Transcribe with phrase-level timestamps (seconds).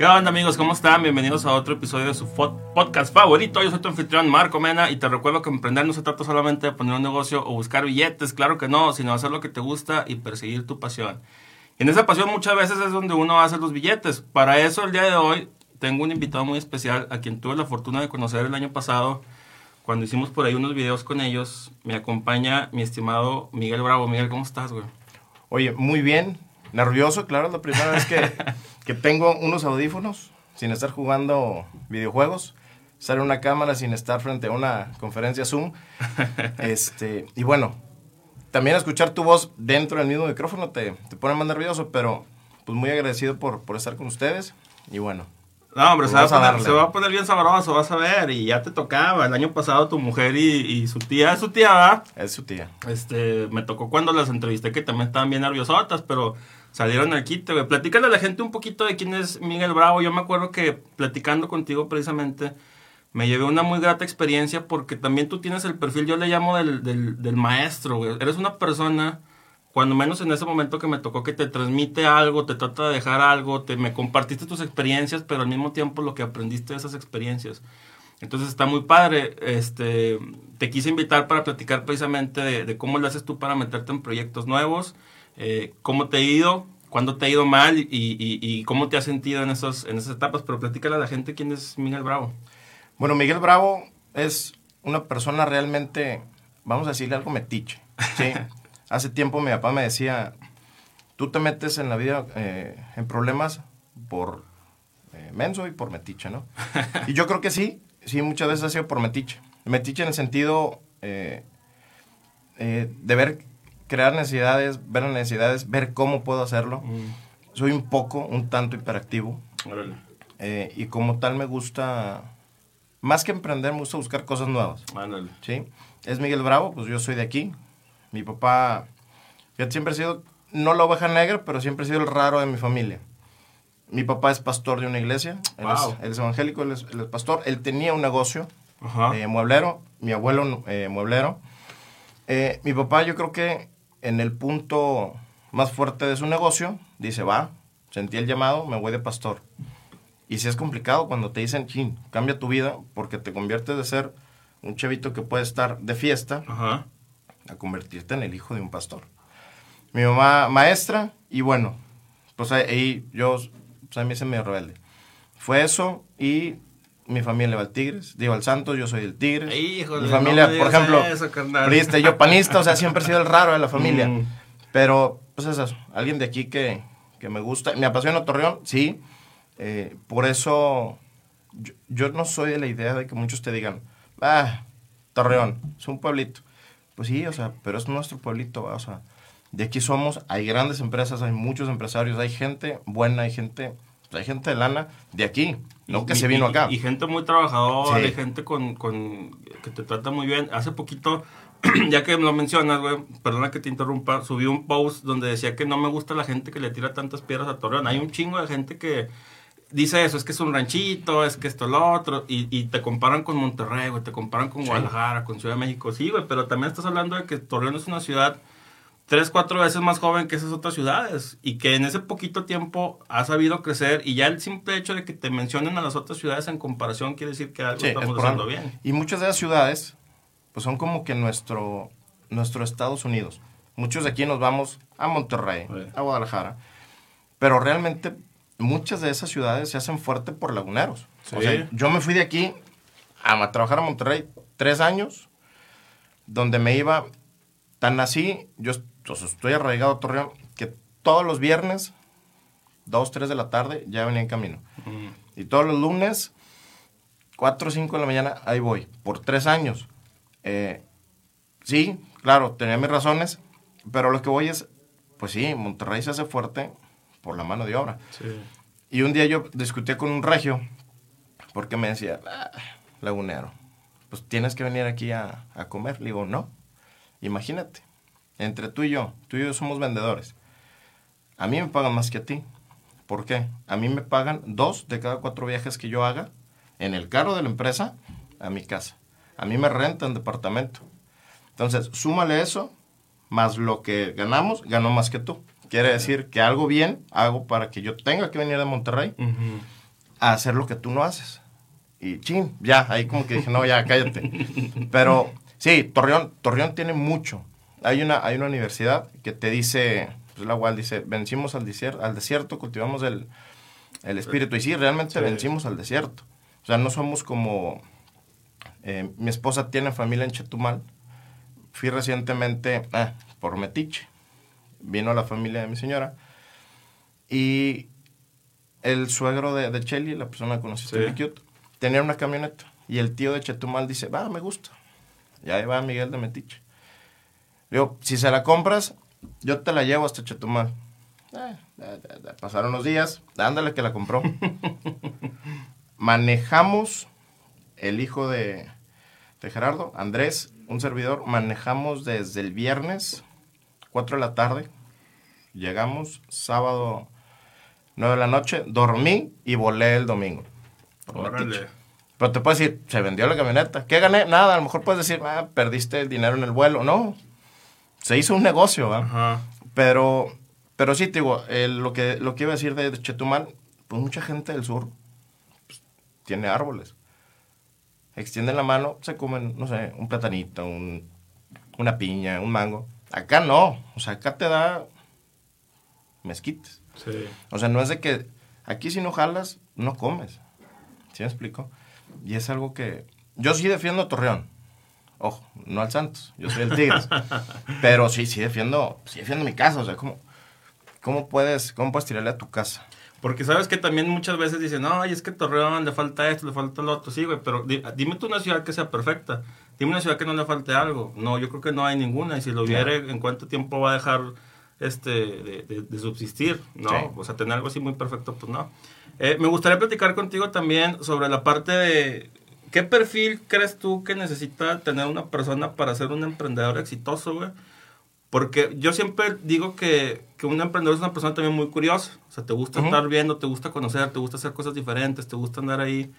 [0.00, 0.56] ¿Qué onda amigos?
[0.56, 1.02] ¿Cómo están?
[1.02, 3.62] Bienvenidos a otro episodio de su podcast favorito.
[3.62, 6.68] Yo soy tu anfitrión Marco Mena y te recuerdo que emprender no se trata solamente
[6.68, 9.60] de poner un negocio o buscar billetes, claro que no, sino hacer lo que te
[9.60, 11.20] gusta y perseguir tu pasión.
[11.78, 14.22] Y en esa pasión muchas veces es donde uno hace los billetes.
[14.22, 17.66] Para eso el día de hoy tengo un invitado muy especial a quien tuve la
[17.66, 19.20] fortuna de conocer el año pasado
[19.82, 21.72] cuando hicimos por ahí unos videos con ellos.
[21.84, 24.08] Me acompaña mi estimado Miguel Bravo.
[24.08, 24.84] Miguel, ¿cómo estás, güey?
[25.50, 26.38] Oye, muy bien.
[26.72, 28.32] Nervioso, claro, es la primera vez que,
[28.84, 32.54] que tengo unos audífonos sin estar jugando videojuegos.
[32.98, 35.72] Estar en una cámara sin estar frente a una conferencia Zoom.
[36.58, 37.74] Este, y bueno,
[38.50, 42.24] también escuchar tu voz dentro del mismo micrófono te, te pone más nervioso, pero
[42.66, 44.54] pues muy agradecido por, por estar con ustedes.
[44.90, 45.24] Y bueno,
[45.74, 48.30] No, hombre, se va, a poner, se va a poner bien sabroso, vas a ver.
[48.30, 49.24] Y ya te tocaba.
[49.26, 52.04] El año pasado tu mujer y, y su tía, su tía, ¿verdad?
[52.16, 52.68] es su tía.
[52.88, 56.34] Este, me tocó cuando las entrevisté que también estaban bien nerviosotas, pero
[56.72, 57.66] salieron al quite, güey.
[57.68, 60.02] Platícale a la gente un poquito de quién es Miguel Bravo.
[60.02, 62.54] Yo me acuerdo que platicando contigo precisamente
[63.12, 66.56] me llevé una muy grata experiencia porque también tú tienes el perfil, yo le llamo
[66.56, 68.12] del, del, del maestro, güey.
[68.20, 69.20] Eres una persona,
[69.72, 72.94] cuando menos en ese momento que me tocó, que te transmite algo, te trata de
[72.94, 76.78] dejar algo, te me compartiste tus experiencias, pero al mismo tiempo lo que aprendiste de
[76.78, 77.62] esas experiencias.
[78.20, 79.36] Entonces está muy padre.
[79.40, 80.18] Este,
[80.58, 84.02] te quise invitar para platicar precisamente de, de cómo lo haces tú para meterte en
[84.02, 84.94] proyectos nuevos,
[85.42, 88.96] eh, cómo te ha ido, cuándo te ha ido mal y, y- y cómo te
[88.98, 90.42] has sentido en, esos, en esas etapas.
[90.42, 92.32] Pero platícale a la gente quién es Miguel Bravo.
[92.98, 93.82] Bueno, Miguel Bravo
[94.14, 94.52] es
[94.82, 96.20] una persona realmente,
[96.64, 97.80] vamos a decirle algo metiche.
[98.16, 98.32] ¿sí?
[98.90, 100.34] Hace tiempo mi papá me decía,
[101.16, 103.60] tú te metes en la vida eh, en problemas
[104.08, 104.44] por
[105.14, 106.44] eh, menso y por metiche, ¿no?
[107.06, 109.40] Y yo creo que sí, sí, muchas veces ha sido por metiche.
[109.64, 111.44] Metiche en el sentido eh,
[112.58, 113.44] eh, de ver,
[113.90, 116.80] crear necesidades, ver las necesidades, ver cómo puedo hacerlo.
[117.54, 119.38] Soy un poco, un tanto hiperactivo.
[120.38, 122.22] Eh, y como tal me gusta,
[123.00, 124.84] más que emprender, me gusta buscar cosas nuevas.
[125.42, 125.64] ¿sí?
[126.04, 127.52] Es Miguel Bravo, pues yo soy de aquí.
[128.12, 128.86] Mi papá,
[129.56, 132.46] fíjate, siempre ha sido, no la oveja negra, pero siempre ha sido el raro de
[132.46, 133.00] mi familia.
[133.90, 135.74] Mi papá es pastor de una iglesia, él, Wow.
[135.74, 137.42] es, él es evangélico, él es, él es pastor.
[137.44, 138.46] Él tenía un negocio
[138.80, 139.16] Ajá.
[139.16, 141.40] eh, mueblero, mi abuelo eh, mueblero.
[142.28, 143.68] Eh, mi papá yo creo que
[144.02, 145.14] en el punto
[145.52, 147.50] más fuerte de su negocio, dice, va,
[147.90, 149.42] sentí el llamado, me voy de pastor.
[150.28, 153.84] Y si es complicado cuando te dicen, chin, cambia tu vida, porque te conviertes de
[153.84, 154.14] ser
[154.62, 156.86] un chavito que puede estar de fiesta Ajá.
[157.48, 159.02] a convertirte en el hijo de un pastor.
[159.92, 161.74] Mi mamá maestra, y bueno,
[162.36, 163.36] pues ahí- ahí yo,
[163.86, 164.74] pues a mí se me rebelde.
[165.36, 166.56] Fue eso, y
[167.10, 169.54] mi familia va al Tigres, digo al Santos, yo soy del Tigres.
[169.54, 171.30] Híjole, mi familia, por ejemplo, eso,
[171.66, 174.08] priista, yo panista, o sea, siempre he sido el raro de la familia.
[174.08, 174.26] Mm.
[174.72, 176.82] Pero, pues es eso, alguien de aquí que,
[177.18, 177.74] que me gusta.
[177.74, 179.00] Me apasiona Torreón, sí.
[179.58, 180.98] Eh, por eso,
[181.52, 183.80] yo, yo no soy de la idea de que muchos te digan,
[184.20, 184.62] ah,
[185.12, 186.42] Torreón, es un pueblito.
[186.94, 188.74] Pues sí, o sea, pero es nuestro pueblito, ¿va?
[188.74, 189.00] o sea,
[189.52, 193.74] de aquí somos, hay grandes empresas, hay muchos empresarios, hay gente buena, hay gente,
[194.12, 195.56] hay gente de lana de aquí,
[195.86, 196.68] no que Y- se vino acá.
[196.70, 198.06] Y, gente muy trabajadora, Sí.
[198.08, 199.30] y gente con, con-
[199.62, 200.48] que te trata muy bien.
[200.52, 201.22] Hace poquito,
[201.90, 205.66] ya que lo mencionas, güey, perdona que te interrumpa, subí un post donde decía que
[205.66, 207.86] no me gusta la gente que le tira tantas piedras a Torreón.
[207.86, 209.08] Hay un chingo de gente que
[209.70, 212.80] dice eso, es que es un ranchito, es que esto, lo otro, y, y te
[212.82, 214.68] comparan con Monterrey, güey, te comparan con Sí.
[214.68, 215.92] Guadalajara, con Ciudad de México.
[215.92, 218.40] Sí, güey, pero también estás hablando de que Torreón es una ciudad
[219.10, 223.00] tres, cuatro veces más joven que esas otras ciudades y que en ese poquito tiempo
[223.08, 226.16] ha sabido crecer y ya el simple hecho de que te mencionen a las otras
[226.20, 228.78] ciudades en comparación quiere decir que algo Sí, es estamos por haciendo bien.
[228.84, 229.96] Y muchas de las ciudades,
[230.52, 231.90] pues son como que nuestro,
[232.28, 233.40] nuestro Estados Unidos.
[233.74, 235.90] Muchos de aquí nos vamos a Monterrey, Sí.
[235.96, 236.58] a Guadalajara,
[237.40, 238.14] pero realmente
[238.58, 241.08] muchas de esas ciudades se hacen fuerte por laguneros.
[241.34, 241.48] O Sí.
[241.48, 242.54] sea, yo me fui de aquí
[243.24, 245.28] a, a trabajar a Monterrey tres años,
[246.28, 247.06] donde me iba
[247.80, 248.70] tan así, yo
[249.04, 251.92] pues, estoy arraigado a Torreón, que todos los viernes,
[252.86, 254.62] dos, tres de la tarde, ya venía en camino.
[255.36, 256.32] Y todos los lunes,
[257.36, 259.88] 4 o 5 de la mañana, ahí voy, por tres años.
[260.42, 260.82] Eh,
[261.62, 263.38] sí, claro, tenía mis razones,
[263.90, 264.68] pero lo que voy es,
[265.18, 266.72] pues sí, Monterrey se hace fuerte
[267.22, 267.98] por la mano de obra.
[268.90, 270.60] Y un día yo discutí con un regio,
[271.54, 272.50] porque me decía, "Ah,
[273.00, 273.52] lagunero,
[274.08, 276.00] pues tienes que venir aquí a, a comer.
[276.00, 276.50] Le digo, no,
[277.20, 277.82] imagínate,
[278.40, 280.34] entre tú y yo, tú y yo somos vendedores.
[281.36, 282.42] A mí me pagan más que a ti.
[283.06, 283.48] ¿Por qué?
[283.66, 286.30] A mí me pagan dos de cada cuatro viajes que yo haga
[286.78, 287.96] en el carro de la empresa
[288.38, 288.96] a mi casa.
[289.36, 290.80] A mí me rentan departamento.
[291.50, 292.72] Entonces, súmale eso,
[293.28, 295.42] más lo que ganamos, gano más que tú.
[295.68, 299.14] Quiere decir que algo bien hago para que yo tenga que venir de Monterrey.
[300.18, 301.40] A hacer lo que tú no haces.
[302.00, 304.88] Y ching, ya, ahí como que dije, no, ya, cállate.
[304.90, 307.44] Pero sí, Torreón, Torreón tiene mucho.
[307.82, 312.04] Hay una, hay una universidad que te dice, pues la UAL dice, vencimos al desierto,
[312.04, 313.26] al desierto cultivamos el,
[314.02, 314.56] el espíritu.
[314.56, 315.20] Y sí, realmente Sí.
[315.20, 316.24] vencimos al desierto.
[316.62, 317.80] O sea, no somos como...
[318.82, 320.82] eh, mi esposa tiene familia en Chetumal.
[321.72, 324.06] Fui recientemente ah, por Metiche.
[324.80, 326.16] Vino la familia de mi señora.
[327.28, 327.88] Y
[328.82, 331.04] el suegro de, de Chelly, la persona que conociste Sí.
[331.04, 331.40] en Cute,
[331.78, 332.64] tenía una camioneta.
[332.88, 334.70] Y el tío de Chetumal dice, va, me gusta.
[335.44, 336.60] Y ahí va Miguel de Metiche.
[337.70, 338.94] Digo, si se la compras,
[339.42, 340.72] yo te la llevo hasta Chetumal.
[341.32, 344.22] Eh, eh, eh, pasaron los días, ándale que la compró.
[345.96, 347.06] Manejamos,
[347.76, 348.68] el hijo de,
[349.40, 353.22] de Gerardo, Andrés, un servidor, manejamos desde el viernes,
[353.90, 354.68] 4 de la tarde.
[355.52, 357.08] Llegamos sábado
[357.96, 360.42] 9 de la noche, dormí y volé el domingo.
[361.12, 361.66] Órale.
[362.18, 363.86] Pero te puedes decir, se vendió la camioneta.
[363.86, 364.26] ¿Qué gané?
[364.26, 366.84] Nada, a lo mejor puedes decir, ah, perdiste el dinero en el vuelo.
[366.84, 367.16] No,
[368.02, 368.98] se hizo un negocio, ¿va?
[368.98, 369.40] Ajá.
[369.74, 370.32] Pero,
[370.76, 373.48] pero sí, te digo, eh, lo, que, lo que iba a decir de Chetumal,
[373.88, 374.88] pues mucha gente del sur
[375.66, 375.82] pues,
[376.24, 376.94] tiene árboles.
[378.16, 381.08] Extienden la mano, se comen, no sé, un platanito, un-
[381.78, 382.86] una piña, un mango.
[383.12, 384.86] Acá no, o sea, acá te da
[386.22, 386.82] mezquites.
[386.96, 387.24] Sí.
[387.50, 388.26] O sea, no es de que
[388.64, 390.40] aquí si no jalas, no comes.
[391.12, 391.70] ¿Sí me explico?
[392.24, 393.06] Y es algo que...
[393.36, 394.48] Yo sí defiendo a Torreón.
[395.22, 396.32] Ojo, no al Santos.
[396.38, 397.08] Yo soy el Tigres.
[397.82, 399.80] Pero sí, sí defiendo, sí defiendo mi casa.
[399.80, 400.18] O sea, ¿cómo,
[401.02, 402.86] cómo, puedes, ¿cómo puedes tirarle a tu casa?
[403.20, 406.52] Porque sabes que también muchas veces dicen, no, es que Torreón le falta esto, le
[406.54, 407.12] falta lo otro.
[407.12, 409.42] Sí, güey, pero di- dime tú una ciudad que sea perfecta.
[409.78, 411.12] Dime una ciudad que no le falte algo.
[411.16, 412.38] No, yo creo que no hay ninguna.
[412.38, 414.22] Y si lo hubiera, ¿en cuánto tiempo va a dejar
[414.78, 416.62] este de, de- de subsistir?
[416.74, 416.96] No, Sí.
[417.14, 418.70] o sea, tener algo así muy perfecto, pues no.
[419.18, 422.30] Eh, me gustaría platicar contigo también sobre la parte de...
[422.70, 427.50] ¿Qué perfil crees tú que necesita tener una persona para ser un emprendedor exitoso, güey?
[428.30, 432.12] Porque yo siempre digo que, que un emprendedor es una persona también muy curiosa.
[432.28, 435.34] O sea, te gusta estar viendo, te gusta conocer, te gusta hacer cosas diferentes, te
[435.34, 436.12] gusta andar ahí.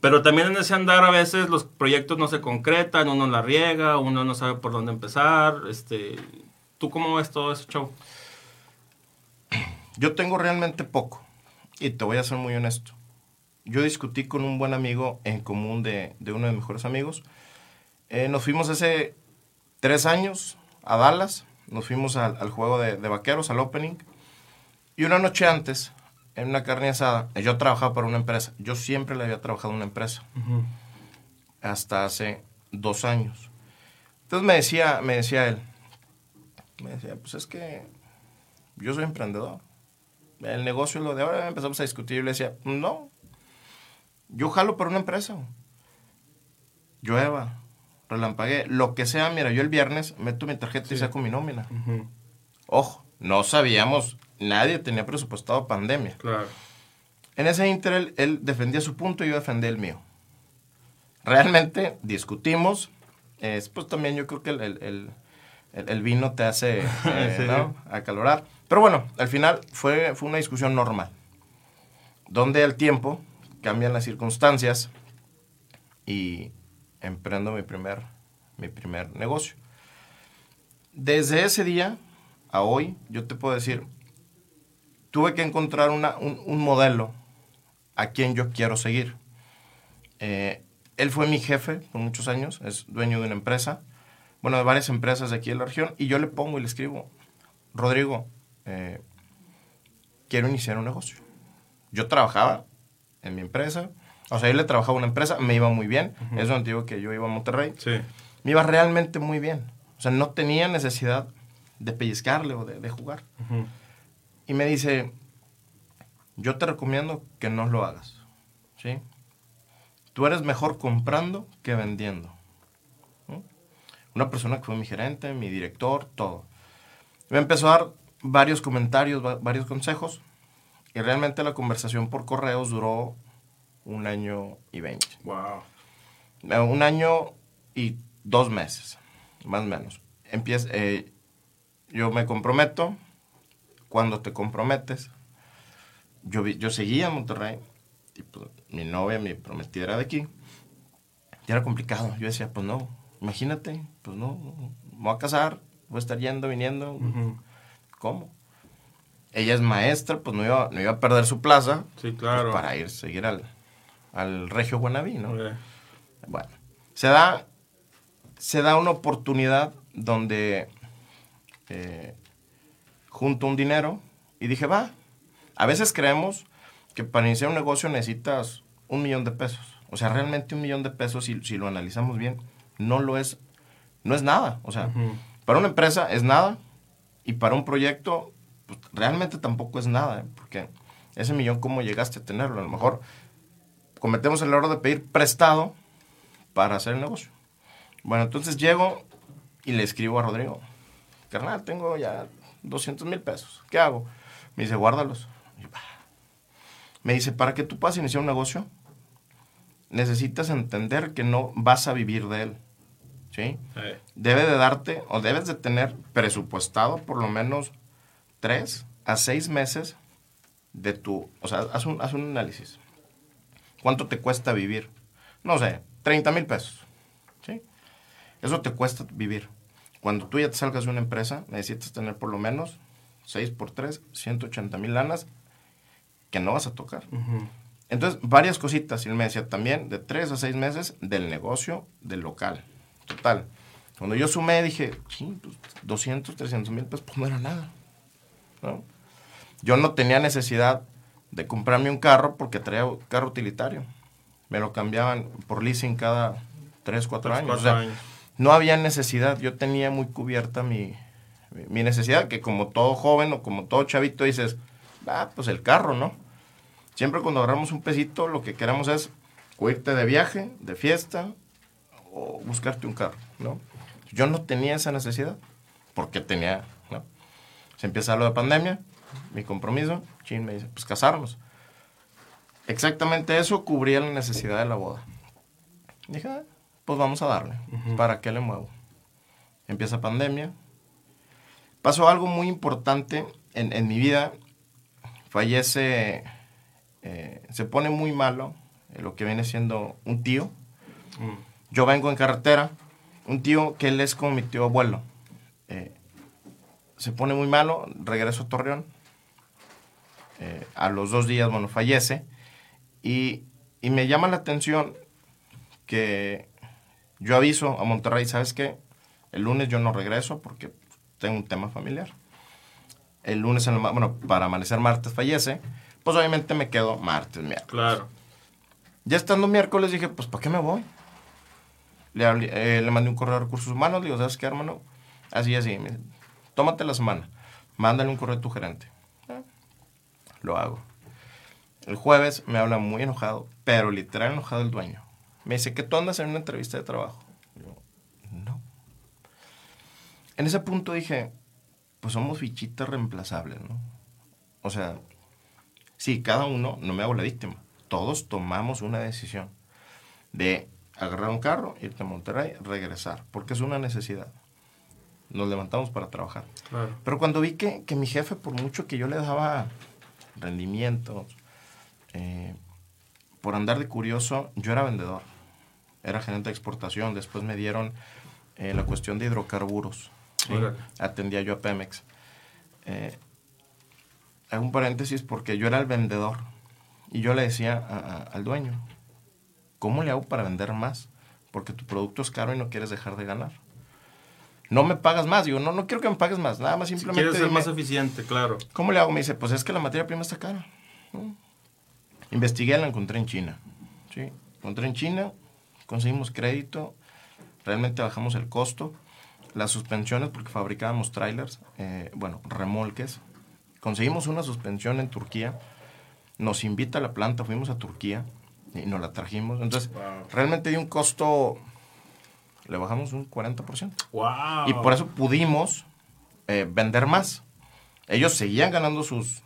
[0.00, 3.98] Pero también en ese andar a veces los proyectos no se concretan, uno la riega,
[3.98, 5.62] uno no sabe por dónde empezar.
[5.68, 6.16] Este,
[6.78, 7.92] ¿Tú cómo ves todo ese show?
[9.98, 11.22] Yo tengo realmente poco.
[11.78, 12.92] Y te voy a ser muy honesto.
[13.70, 17.22] Yo discutí con un buen amigo en común de, de uno de mis mejores amigos.
[18.08, 19.14] Eh, nos fuimos hace
[19.78, 21.44] tres años a Dallas.
[21.68, 23.94] Nos fuimos al, al juego de, de vaqueros, al opening.
[24.96, 25.92] Y una noche antes,
[26.34, 28.54] en una carne asada, eh, yo trabajaba para una empresa.
[28.58, 30.24] Yo siempre le había trabajado en una empresa.
[31.62, 33.50] Hasta hace dos años.
[34.22, 35.58] Entonces me decía, me decía él,
[36.82, 37.86] me decía, pues es que
[38.76, 39.60] yo soy emprendedor.
[40.40, 41.46] El negocio es lo de ahora.
[41.46, 43.09] Empezamos a discutir y yo le decía, no,
[44.32, 45.36] yo jalo para una empresa.
[47.02, 47.58] Llueva,
[48.08, 49.30] relampagué, lo que sea.
[49.30, 51.66] Mira, yo el viernes meto mi tarjeta y saco mi nómina.
[52.66, 56.16] Ojo, no sabíamos, nadie tenía presupuestado pandemia.
[56.18, 56.46] Claro.
[57.36, 60.00] En ese inter él, él defendía su punto y yo defendía el mío.
[61.24, 62.90] Realmente discutimos.
[63.42, 65.10] eh, pues también yo creo que el, el- el-
[65.72, 67.44] el- el vino te hace eh, Sí.
[67.46, 67.74] ¿no?
[67.90, 68.44] acalorar.
[68.68, 71.10] Pero bueno, al final fue, fue una discusión normal.
[72.28, 73.20] Donde al tiempo
[73.60, 74.90] cambian las circunstancias
[76.06, 76.52] y
[77.00, 78.02] emprendo mi primer,
[78.56, 79.56] mi primer negocio.
[80.92, 81.96] Desde ese día
[82.50, 83.86] a hoy, yo te puedo decir,
[85.10, 86.04] tuve que encontrar un,
[86.46, 87.12] un modelo
[87.94, 89.16] a quien yo quiero seguir.
[90.18, 90.62] Eh,
[90.96, 93.82] él fue mi jefe por muchos años, es dueño de una empresa,
[94.42, 96.66] bueno, de varias empresas de aquí en la región, y yo le pongo y le
[96.66, 97.10] escribo,
[97.74, 98.26] Rodrigo,
[98.64, 99.00] eh,
[100.28, 101.18] quiero iniciar un negocio.
[101.92, 102.66] Yo trabajaba
[103.22, 103.90] en mi empresa,
[104.30, 106.86] o sea, yo le trabajaba a una empresa, me iba muy bien, es donde digo
[106.86, 108.00] que yo iba a Monterrey, Sí.
[108.44, 109.64] me iba realmente muy bien.
[109.98, 111.28] O sea, no tenía necesidad
[111.78, 113.22] de pellizcarle o de, de jugar.
[113.40, 113.66] Ujú.
[114.46, 115.12] Y me dice,
[116.36, 118.16] yo te recomiendo que no lo hagas.
[118.76, 118.98] ¿Sí?
[120.14, 122.32] Tú eres mejor comprando que vendiendo.
[123.28, 123.42] ¿no?
[124.14, 126.44] Una persona que fue mi gerente, mi director, todo.
[127.28, 127.86] Me empezó a dar
[128.22, 130.20] varios comentarios, va- varios consejos.
[130.94, 133.16] Y realmente la conversación por correos duró
[133.84, 135.06] un año y veinte.
[135.24, 135.62] Wow.
[136.42, 137.32] Eh, un año
[137.74, 138.98] y dos meses,
[139.44, 140.00] más o menos.
[140.24, 141.12] Empieza, eh,
[141.90, 142.96] yo me comprometo,
[143.88, 145.10] cuando te comprometes,
[146.22, 147.58] yo, vi- yo seguía en Monterrey,
[148.14, 150.26] y pues, mi novia, mi prometida era de aquí,
[151.46, 152.14] y era complicado.
[152.18, 152.88] Yo decía, pues no,
[153.20, 154.34] imagínate, pues no,
[154.92, 157.38] me voy a casar, voy a estar yendo, viniendo, Ujú.
[157.98, 158.32] ¿cómo?
[159.32, 161.84] Ella es maestra, pues no iba, no iba a perder su plaza.
[161.96, 162.52] Sí, claro.
[162.52, 163.44] Para ir, seguir al,
[164.12, 165.32] al Regio Guanabí, ¿no?
[165.32, 165.52] Ok.
[166.26, 166.48] Bueno,
[166.94, 167.46] se da,
[168.38, 170.68] se da una oportunidad donde
[171.68, 172.14] eh,
[173.08, 174.00] junto un dinero
[174.38, 174.90] y dije, va,
[175.56, 176.46] a veces creemos
[176.94, 179.78] que para iniciar un negocio necesitas un millón de pesos.
[179.90, 182.38] O sea, realmente un millón de pesos, si, si lo analizamos bien,
[182.78, 183.38] no lo es,
[184.04, 184.60] no es nada.
[184.62, 184.90] O sea,
[185.44, 186.58] para una empresa es nada
[187.24, 188.32] y para un proyecto
[188.78, 190.24] pues, realmente tampoco es nada, ¿eh?
[190.36, 190.68] porque
[191.16, 192.60] ese millón, ¿cómo llegaste a tenerlo?
[192.60, 193.00] A lo mejor
[193.98, 195.74] cometemos el error de pedir prestado
[196.54, 197.30] para hacer el negocio.
[198.02, 199.04] Bueno, entonces llego
[199.64, 200.60] y le escribo a Rodrigo,
[201.30, 202.26] carnal, tengo ya
[202.62, 204.06] 200 mil pesos, ¿qué hago?
[204.56, 205.28] Me dice, guárdalos.
[205.58, 205.80] Y, bah.
[207.02, 208.66] Me dice, para que tú puedas iniciar un negocio,
[209.90, 212.56] necesitas entender que no vas a vivir de él.
[213.30, 213.58] ¿Sí?
[214.16, 217.70] Debe de darte o debes de tener presupuestado por lo menos
[218.40, 219.96] tres a seis meses
[220.72, 222.78] de tu, o sea, haz un, haz un análisis.
[223.82, 224.88] ¿Cuánto te cuesta vivir?
[225.42, 226.80] No sé, 30 mil pesos.
[227.44, 227.62] ¿sí?
[228.42, 229.48] Eso te cuesta vivir.
[230.00, 232.78] Cuando tú ya te salgas de una empresa, necesitas tener por lo menos
[233.24, 235.26] 6 por 3, 180 mil lanas
[236.30, 237.04] que no vas a tocar.
[237.10, 237.46] ujú.
[237.88, 239.04] Entonces, varias cositas.
[239.04, 242.62] Y él me decía también de tres a seis meses del negocio del local.
[243.06, 243.46] Total.
[243.98, 247.68] Cuando yo sumé, dije, "Chin, pues, 200, 300 mil pesos, pues no era nada.
[248.62, 248.82] ¿No?
[249.62, 250.82] Yo no tenía necesidad
[251.30, 253.84] de comprarme un carro porque traía un carro utilitario.
[254.48, 256.36] Me lo cambiaban por leasing cada
[256.82, 257.46] 3, 4 Tres, años.
[257.46, 257.98] cuatro O sea, años.
[258.38, 259.38] no había necesidad.
[259.38, 260.94] Yo tenía muy cubierta mi,
[261.68, 264.56] mi- necesidad, que como todo joven o como todo chavito dices,
[265.06, 266.12] ah, pues el carro, ¿no?
[266.96, 269.10] Siempre cuando agarramos un pesito, lo que queremos es
[269.58, 271.28] o irte de viaje, de fiesta,
[272.12, 273.60] o buscarte un carro, ¿no?
[274.10, 275.36] Yo no tenía esa necesidad,
[275.94, 276.64] porque tenía.
[277.80, 278.78] Se empieza lo de pandemia,
[279.32, 281.38] mi compromiso, Chin me dice, pues casarnos.
[282.66, 285.02] Exactamente eso cubría la necesidad de la boda.
[286.06, 286.42] Dije, "Ah,
[286.84, 287.54] pues vamos a darle.
[287.96, 288.68] ¿para qué le muevo?
[289.66, 290.52] Empieza pandemia.
[291.80, 294.32] Pasó algo muy importante en, en mi vida.
[295.30, 296.22] Fallece,
[297.00, 298.52] eh, se pone muy malo
[298.92, 300.50] eh, lo que viene siendo un tío.
[301.18, 301.38] Mm.
[301.70, 302.72] Yo vengo en carretera,
[303.26, 305.00] un tío que él es como mi tío abuelo.
[307.00, 308.84] Se pone muy malo, regreso a Torreón.
[310.38, 312.24] Eh, a los dos días, bueno, fallece.
[313.02, 313.44] Y,
[313.80, 314.94] y me llama la atención
[315.86, 316.46] que
[317.18, 318.76] yo aviso a Monterrey, ¿sabes qué?
[319.32, 320.72] El lunes yo no regreso porque
[321.16, 322.12] tengo un tema familiar.
[323.24, 325.62] El lunes, en bueno, para amanecer martes fallece.
[326.04, 327.68] Pues obviamente me quedo martes, miércoles.
[327.68, 328.08] Claro.
[329.06, 330.84] Ya estando miércoles dije, pues ¿para qué me voy?
[332.12, 334.82] Le, hablé- eh, le mandé un correo a recursos humanos, le digo, ¿sabes qué, hermano?
[335.30, 335.78] Así, así.
[335.78, 335.98] Me
[336.54, 337.28] tómate la semana,
[337.76, 338.88] mándale un correo a tu gerente.
[339.28, 339.42] Ah,
[340.42, 340.80] Lo hago.
[341.86, 345.02] El jueves me habla muy enojado, pero literal enojado el dueño.
[345.44, 347.24] Me dice que tú andas en una entrevista de trabajo.
[347.56, 347.76] Yo,
[348.30, 348.60] no.
[350.36, 351.32] En ese punto dije,
[352.00, 353.80] pues somos fichitas reemplazables, ¿no?
[354.62, 354.98] O sea,
[356.00, 357.56] Sí, cada uno, no me hago la víctima.
[357.88, 359.50] Todos tomamos una decisión
[360.32, 360.66] de
[360.96, 364.32] agarrar un carro, irte a Monterrey, regresar, porque es una necesidad.
[365.30, 366.44] Nos levantamos para trabajar.
[366.68, 366.90] Claro.
[367.04, 369.66] Pero cuando vi que, que mi jefe, por mucho que yo le daba
[370.36, 371.36] rendimientos,
[372.12, 372.54] eh,
[373.40, 375.22] por andar de curioso, yo era vendedor.
[376.02, 377.14] Era gerente de exportación.
[377.14, 377.92] Después me dieron
[378.56, 380.10] eh, la cuestión de hidrocarburos.
[380.98, 382.02] Atendía yo a Pemex.
[382.86, 383.16] Eh,
[384.50, 386.38] hago un paréntesis porque yo era el vendedor.
[387.12, 388.72] Y yo le decía a- a- al dueño,
[389.78, 391.08] ¿cómo le hago para vender más?
[391.50, 393.52] Porque tu producto es caro y no quieres dejar de ganar.
[394.70, 395.44] No me pagas más.
[395.44, 396.58] Digo, no, no quiero que me pagues más.
[396.60, 397.20] Nada más Si simplemente.
[397.22, 398.56] quieres ser dime, más eficiente, claro.
[398.72, 399.10] ¿Cómo le hago?
[399.12, 400.66] Me dice, pues es que la materia prima está cara.
[401.12, 401.34] ¿no?
[402.30, 403.58] Investigué, la encontré en China.
[404.14, 404.30] ¿sí?
[404.58, 405.32] Encontré en China,
[405.86, 406.94] conseguimos crédito,
[407.64, 408.92] realmente bajamos el costo.
[409.54, 413.20] Las suspensiones, porque fabricábamos trailers, eh, bueno, remolques.
[413.80, 415.58] Conseguimos una suspensión en Turquía.
[416.38, 418.24] Nos invita a la planta, fuimos a Turquía
[418.74, 419.60] y nos la trajimos.
[419.60, 420.02] Entonces, Wow.
[420.32, 421.58] realmente dio un costo,
[422.70, 423.92] le bajamos un 40%.
[424.12, 424.68] Wow.
[424.68, 425.84] Y por eso pudimos
[426.48, 427.42] eh, vender más.
[428.08, 429.42] Ellos seguían ganando sus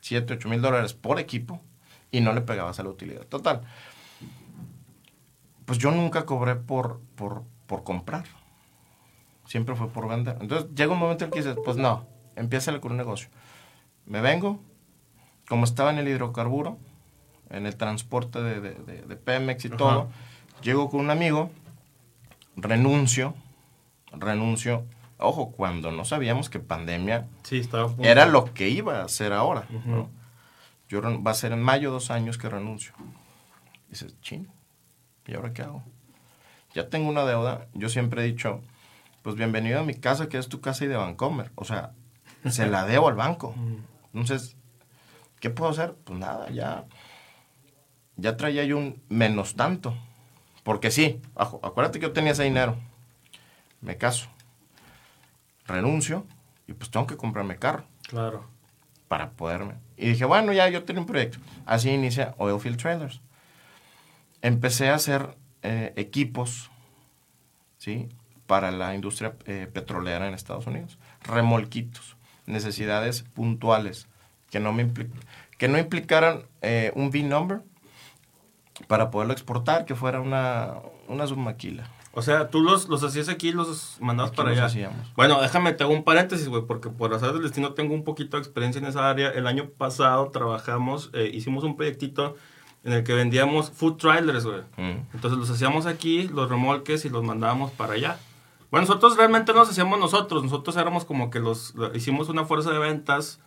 [0.00, 1.60] 7, 8 mil dólares por equipo
[2.10, 3.22] y no le pegabas a la utilidad.
[3.26, 3.62] Total.
[5.64, 8.24] Pues yo nunca cobré por, por, por comprar.
[9.46, 10.36] Siempre fue por vender.
[10.40, 12.06] Entonces llega un momento en que dices, pues no,
[12.36, 13.28] empieza con un negocio.
[14.06, 14.60] Me vengo,
[15.48, 16.78] como estaba en el hidrocarburo,
[17.50, 19.76] en el transporte de, de- de- de Pemex y Ajá.
[19.76, 20.08] todo,
[20.62, 21.50] llego con un amigo,
[22.56, 23.34] renuncio,
[24.12, 24.84] renuncio
[25.18, 29.66] Ojo, cuando no sabíamos que pandemia Sí, estaba era lo que iba a ser ahora.
[29.70, 29.88] Ujú.
[29.88, 30.10] ¿no?
[30.88, 32.92] Yo va a ser en mayo dos años que renuncio.
[33.88, 34.48] Dices, chin,
[35.26, 35.82] ¿y ahora qué hago?
[36.74, 37.68] Ya tengo una deuda.
[37.74, 38.60] Yo siempre he dicho,
[39.22, 41.52] pues bienvenido a mi casa, que es tu casa y de Vancomer.
[41.54, 41.92] O sea,
[42.50, 43.54] se la debo al banco.
[44.12, 44.56] Entonces,
[45.40, 45.94] ¿qué puedo hacer?
[46.04, 46.84] Pues nada, ya,
[48.16, 49.96] ya traía yo un menos tanto.
[50.64, 52.76] Porque sí, acuérdate que yo tenía ese dinero.
[53.80, 54.28] Me caso.
[55.66, 56.26] Renuncio
[56.66, 58.44] y pues tengo que comprarme carro Claro.
[59.08, 59.74] para poderme.
[59.96, 61.38] Y dije, bueno, ya yo tengo un proyecto.
[61.66, 63.20] Así inicia Oilfield Trailers.
[64.42, 66.70] Empecé a hacer eh, equipos,
[67.78, 68.08] ¿sí?
[68.46, 70.98] Para la industria eh, petrolera en Estados Unidos.
[71.22, 72.16] Remolquitos,
[72.46, 74.06] necesidades puntuales,
[74.50, 74.90] que no, me
[75.56, 77.62] que no implicaran eh, un V-number
[78.88, 80.74] para poderlo exportar, que fuera una,
[81.08, 81.88] una submaquila.
[82.16, 84.66] O sea, tú los, los hacías aquí y los mandabas Aquí para los allá.
[84.66, 85.14] hacíamos.
[85.16, 88.36] Bueno, déjame, te hago un paréntesis, güey, porque por azar del destino tengo un poquito
[88.36, 89.30] de experiencia en esa área.
[89.30, 92.36] El año pasado trabajamos, eh, hicimos un proyectito
[92.84, 94.60] en el que vendíamos food trailers, güey.
[94.76, 95.06] Mm.
[95.14, 98.18] Entonces los hacíamos aquí, los remolques, y los mandábamos para allá.
[98.70, 100.42] Bueno, nosotros realmente no los hacíamos nosotros.
[100.44, 101.74] Nosotros éramos como que los...
[101.74, 103.40] lo- Hicimos una fuerza de ventas.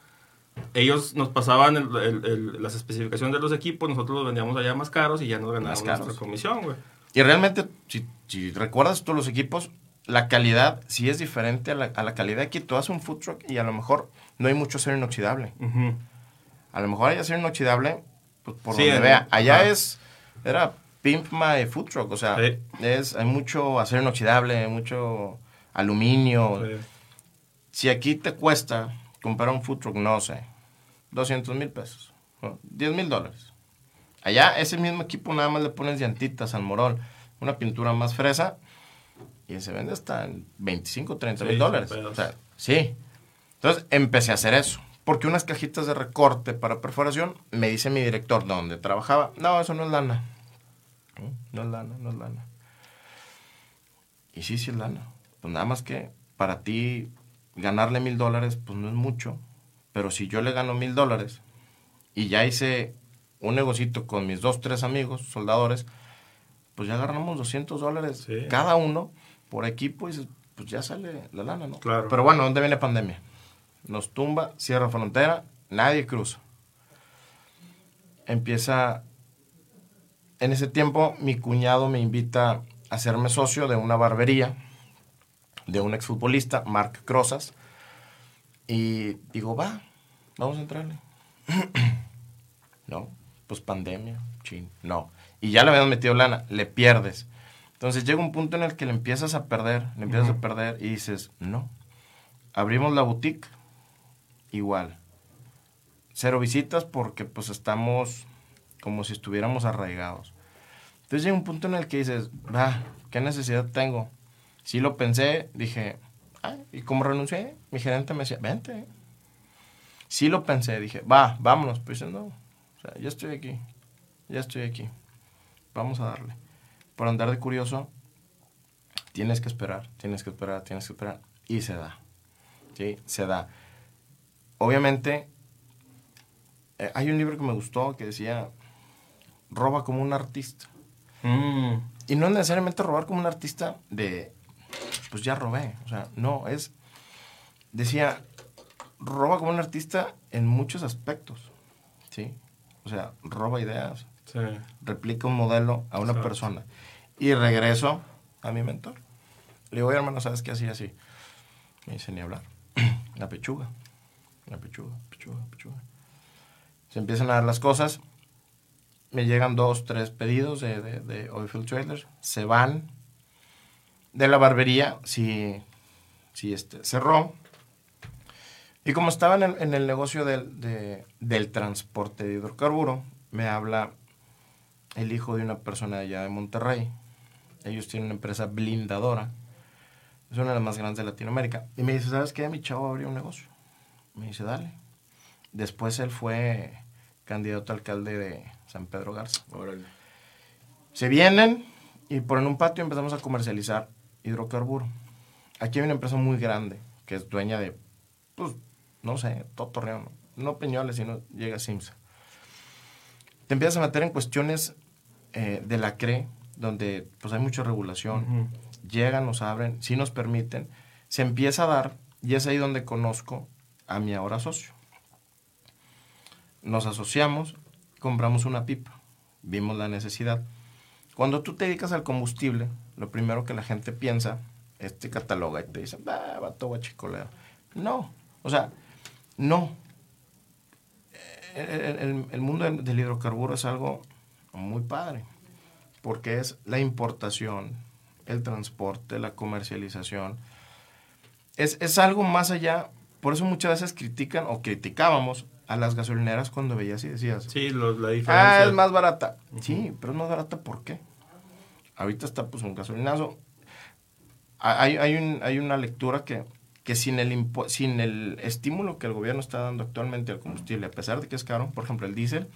[0.73, 4.73] Ellos nos pasaban el- el- el- las especificaciones de los equipos, nosotros los vendíamos allá
[4.75, 6.75] más caros y ya nos ganábamos nuestra comisión, güey.
[7.13, 9.71] Y realmente, si, si recuerdas todos los equipos,
[10.05, 12.59] la calidad sí es diferente a la, a la calidad aquí.
[12.59, 15.53] Tú haces un food truck y a lo mejor no hay mucho acero inoxidable.
[16.73, 18.03] A lo mejor hay acero inoxidable,
[18.43, 19.27] pues por Sí, donde en- vea.
[19.31, 19.99] Allá es,
[20.45, 22.57] era Pimp My Food Truck, o sea, Sí.
[22.85, 25.39] es, hay mucho acero inoxidable, mucho
[25.73, 26.61] aluminio.
[26.65, 26.75] Sí.
[27.71, 28.93] Si aquí te cuesta
[29.27, 30.46] comprar un food truck, no sé,
[31.12, 32.60] 200 mil pesos, ¿no?
[32.63, 33.51] 10 mil dólares.
[34.24, 36.98] Allá ese mismo equipo nada más le pones llantitas al morol,
[37.41, 38.55] una pintura más fresa
[39.50, 41.91] y se vende hasta en 25, 30 mil Sí, dólares.
[41.91, 42.96] O sea, sí.
[43.55, 44.79] Entonces empecé a hacer eso.
[45.03, 49.73] Porque unas cajitas de recorte para perforación, me dice mi director donde trabajaba, no, eso
[49.73, 50.23] no es lana.
[51.51, 52.45] No es lana, no es lana.
[54.34, 55.08] Y sí, sí es lana.
[55.41, 57.12] Pues nada más que para ti
[57.58, 59.38] ganarle mil dólares, pues no es mucho.
[59.91, 61.41] Pero si yo le gano mil dólares
[62.15, 62.96] y ya hice
[63.39, 65.86] un negocito con mis dos, tres amigos, soldadores,
[66.76, 68.46] pues ya agarramos 200 dólares Sí.
[68.50, 69.12] cada uno
[69.50, 71.80] por equipo y pues ya sale la lana, ¿no?
[71.80, 72.08] Claro.
[72.10, 73.20] Pero bueno, ¿dónde viene pandemia?
[73.86, 76.39] Nos tumba, cierra frontera, nadie cruza.
[78.26, 79.04] Empieza,
[80.39, 84.56] en ese tiempo mi cuñado me invita a hacerme socio de una barbería
[85.67, 87.53] de un exfutbolista, Mark Crozas,
[88.67, 89.82] y digo, va,
[90.38, 90.97] vamos a entrarle.
[92.88, 93.10] no,
[93.47, 95.12] pues pandemia, chin, no.
[95.39, 97.27] Y ya le habían metido lana, le pierdes.
[97.73, 100.77] Entonces llega un punto en el que le empiezas a perder, le empiezas a perder
[100.82, 101.69] y dices, no.
[102.53, 103.47] Abrimos la boutique,
[104.51, 104.97] igual.
[106.13, 108.25] Cero visitas porque pues estamos
[108.82, 110.34] como si estuviéramos arraigados.
[111.03, 114.10] Entonces llega un punto en el que dices, va, ¿qué necesidad tengo?
[114.67, 115.97] Sí lo pensé, dije,
[116.41, 118.86] "Ay", y como renuncié, mi gerente me decía, vente.
[120.10, 121.80] Sí lo pensé, dije, va, vámonos.
[121.80, 123.58] Pues no, o sea, ya estoy aquí,
[124.27, 124.89] ya estoy aquí.
[125.73, 126.36] Vamos a darle.
[126.97, 127.88] Por andar de curioso,
[129.13, 131.21] tienes que esperar, tienes que esperar, tienes que esperar.
[131.47, 131.99] Y se da.
[132.73, 132.97] ¿Sí?
[133.06, 133.47] Se da.
[134.58, 135.30] Obviamente,
[136.77, 138.49] eh, hay un libro que me gustó que decía,
[139.49, 140.67] roba como un artista.
[141.23, 141.75] Mm,
[142.10, 144.34] Y no necesariamente robar como un artista de,
[145.10, 145.76] pues ya robé.
[145.86, 146.72] O sea, no, es,
[147.72, 148.22] decía,
[149.00, 151.52] roba como un artista en muchos aspectos.
[152.10, 152.34] ¿Sí?
[152.84, 154.39] O sea, roba ideas, sí.
[154.82, 156.28] replica un modelo a una Exacto.
[156.28, 156.65] persona.
[157.20, 158.02] Y regreso
[158.41, 158.96] a mi mentor.
[159.72, 160.52] Le digo, oye, hermano, ¿sabes qué?
[160.52, 160.93] Así, así.
[161.86, 162.41] Me dice, ni hablar.
[163.15, 163.70] La pechuga.
[164.46, 165.76] La pechuga, pechuga, pechuga.
[166.89, 168.00] Se empiezan a dar las cosas.
[169.12, 172.08] Me llegan dos, tres pedidos de, de, de Oilfield Trailers.
[172.22, 172.89] Se van.
[174.17, 175.62] De la barbería, si,
[176.34, 177.34] si este, cerró.
[178.84, 183.47] Y como estaba en el, en el negocio del, de- del transporte de hidrocarburo, me
[183.47, 183.91] habla
[184.95, 186.89] el hijo de una persona allá de Monterrey.
[187.63, 189.30] Ellos tienen una empresa blindadora.
[190.32, 191.67] Es una de las más grandes de Latinoamérica.
[191.77, 192.49] Y me dice, ¿sabes qué?
[192.49, 193.47] Mi chavo abrió un negocio.
[194.15, 194.71] Me dice, dale.
[195.51, 196.73] Después él fue
[197.25, 199.43] candidato a alcalde de San Pedro Garza.
[199.51, 199.86] Órale.
[200.93, 201.65] Se vienen
[202.10, 203.89] y por en un patio empezamos a comercializar
[204.27, 204.87] hidrocarburo.
[205.59, 207.77] Aquí hay una empresa muy grande que es dueña de,
[208.35, 208.55] pues,
[209.01, 210.09] no sé, todo Torreón.
[210.35, 211.95] No Peñoles, sino llega Simsa.
[213.47, 214.75] Te empiezas a meter en cuestiones
[215.33, 218.23] eh, de la CRE, donde pues hay mucha regulación.
[218.23, 218.87] Ujú.
[218.89, 220.69] Llegan, nos abren, sí nos permiten,
[221.07, 223.47] se empieza a dar y es ahí donde conozco
[223.87, 224.73] a mi ahora socio.
[226.61, 227.55] Nos asociamos,
[227.99, 229.01] compramos una pipa,
[229.41, 230.43] vimos la necesidad.
[231.15, 234.39] Cuando tú te dedicas al combustible, lo primero que la gente piensa,
[234.79, 237.29] este cataloga y te dice, va, vato guachicolero.
[237.75, 238.12] No,
[238.43, 238.71] o sea,
[239.38, 239.71] no.
[241.55, 244.01] El, el mundo del, del hidrocarburo es algo
[244.53, 245.23] muy padre,
[246.01, 247.75] porque es la importación,
[248.25, 250.38] el transporte, la comercialización.
[251.55, 252.89] Es, es, algo más allá,
[253.21, 257.69] por eso muchas veces critican o criticábamos a las gasolineras cuando veías y decías, sí,
[257.69, 258.60] lo, la diferencia.
[258.60, 259.38] Ah, es más barata.
[259.51, 259.63] Uh -huh.
[259.63, 260.99] Sí, pero es más barata ¿por qué?
[261.97, 263.38] Ahorita está pues un gasolinazo.
[264.60, 266.45] Hay, hay, un, hay una lectura que,
[266.83, 270.91] que sin, el sin el estímulo que el gobierno está dando actualmente al combustible, a
[270.91, 272.47] pesar de que es caro, por ejemplo el diésel,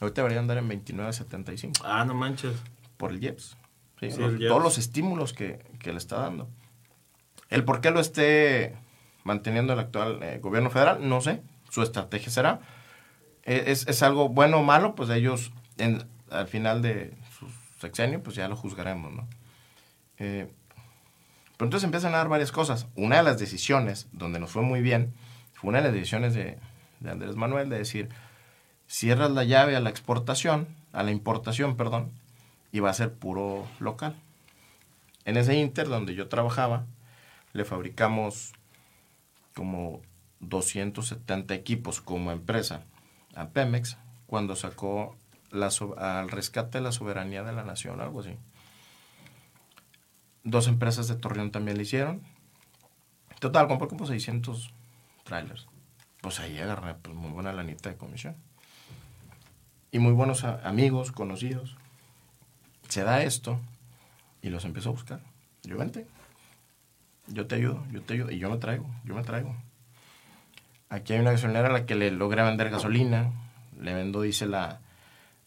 [0.00, 1.82] ahorita debería andar en 29.75.
[1.84, 2.56] Ah, no manches.
[2.96, 3.56] Por el IEPS.
[4.00, 6.48] Sí, sí, los, todos los estímulos que, que, le está dando.
[7.50, 8.76] El por qué lo esté
[9.22, 11.42] manteniendo el actual eh, gobierno federal, no sé.
[11.70, 12.60] Su estrategia será.
[13.42, 17.14] Es, es algo bueno o malo, pues ellos en, al final de
[17.84, 19.28] sexenio, pues ya lo juzgaremos, ¿no?
[20.18, 20.48] Eh,
[21.56, 22.86] pero entonces empiezan a dar varias cosas.
[22.96, 25.14] Una de las decisiones, donde nos fue muy bien,
[25.52, 26.58] fue una de las decisiones de,
[27.00, 28.08] de Andrés Manuel de decir,
[28.88, 32.10] cierras la llave a la exportación, a la importación, perdón,
[32.72, 34.16] y va a ser puro local.
[35.24, 36.86] En ese Inter donde yo trabajaba,
[37.52, 38.52] le fabricamos
[39.54, 40.02] como
[40.40, 42.82] 270 equipos como empresa
[43.34, 45.16] a Pemex cuando sacó
[45.98, 48.36] al rescate de la soberanía de la nación, algo así.
[50.42, 52.22] Dos empresas de Torreón también le hicieron.
[53.40, 54.72] Total, compró como 600
[55.24, 55.66] trailers.
[56.20, 58.36] Pues ahí agarré pues, muy buena lanita de comisión.
[59.90, 61.76] Y muy buenos amigos, conocidos.
[62.88, 63.60] Se da esto
[64.42, 65.20] y los empiezo a buscar.
[65.62, 66.06] Yo vente.
[67.26, 68.30] Yo te ayudo, yo te ayudo.
[68.30, 69.56] Y yo me traigo, yo me traigo.
[70.90, 73.32] Aquí hay una gasolinera a la que le logré vender gasolina.
[73.80, 74.80] Le vendo diésel a,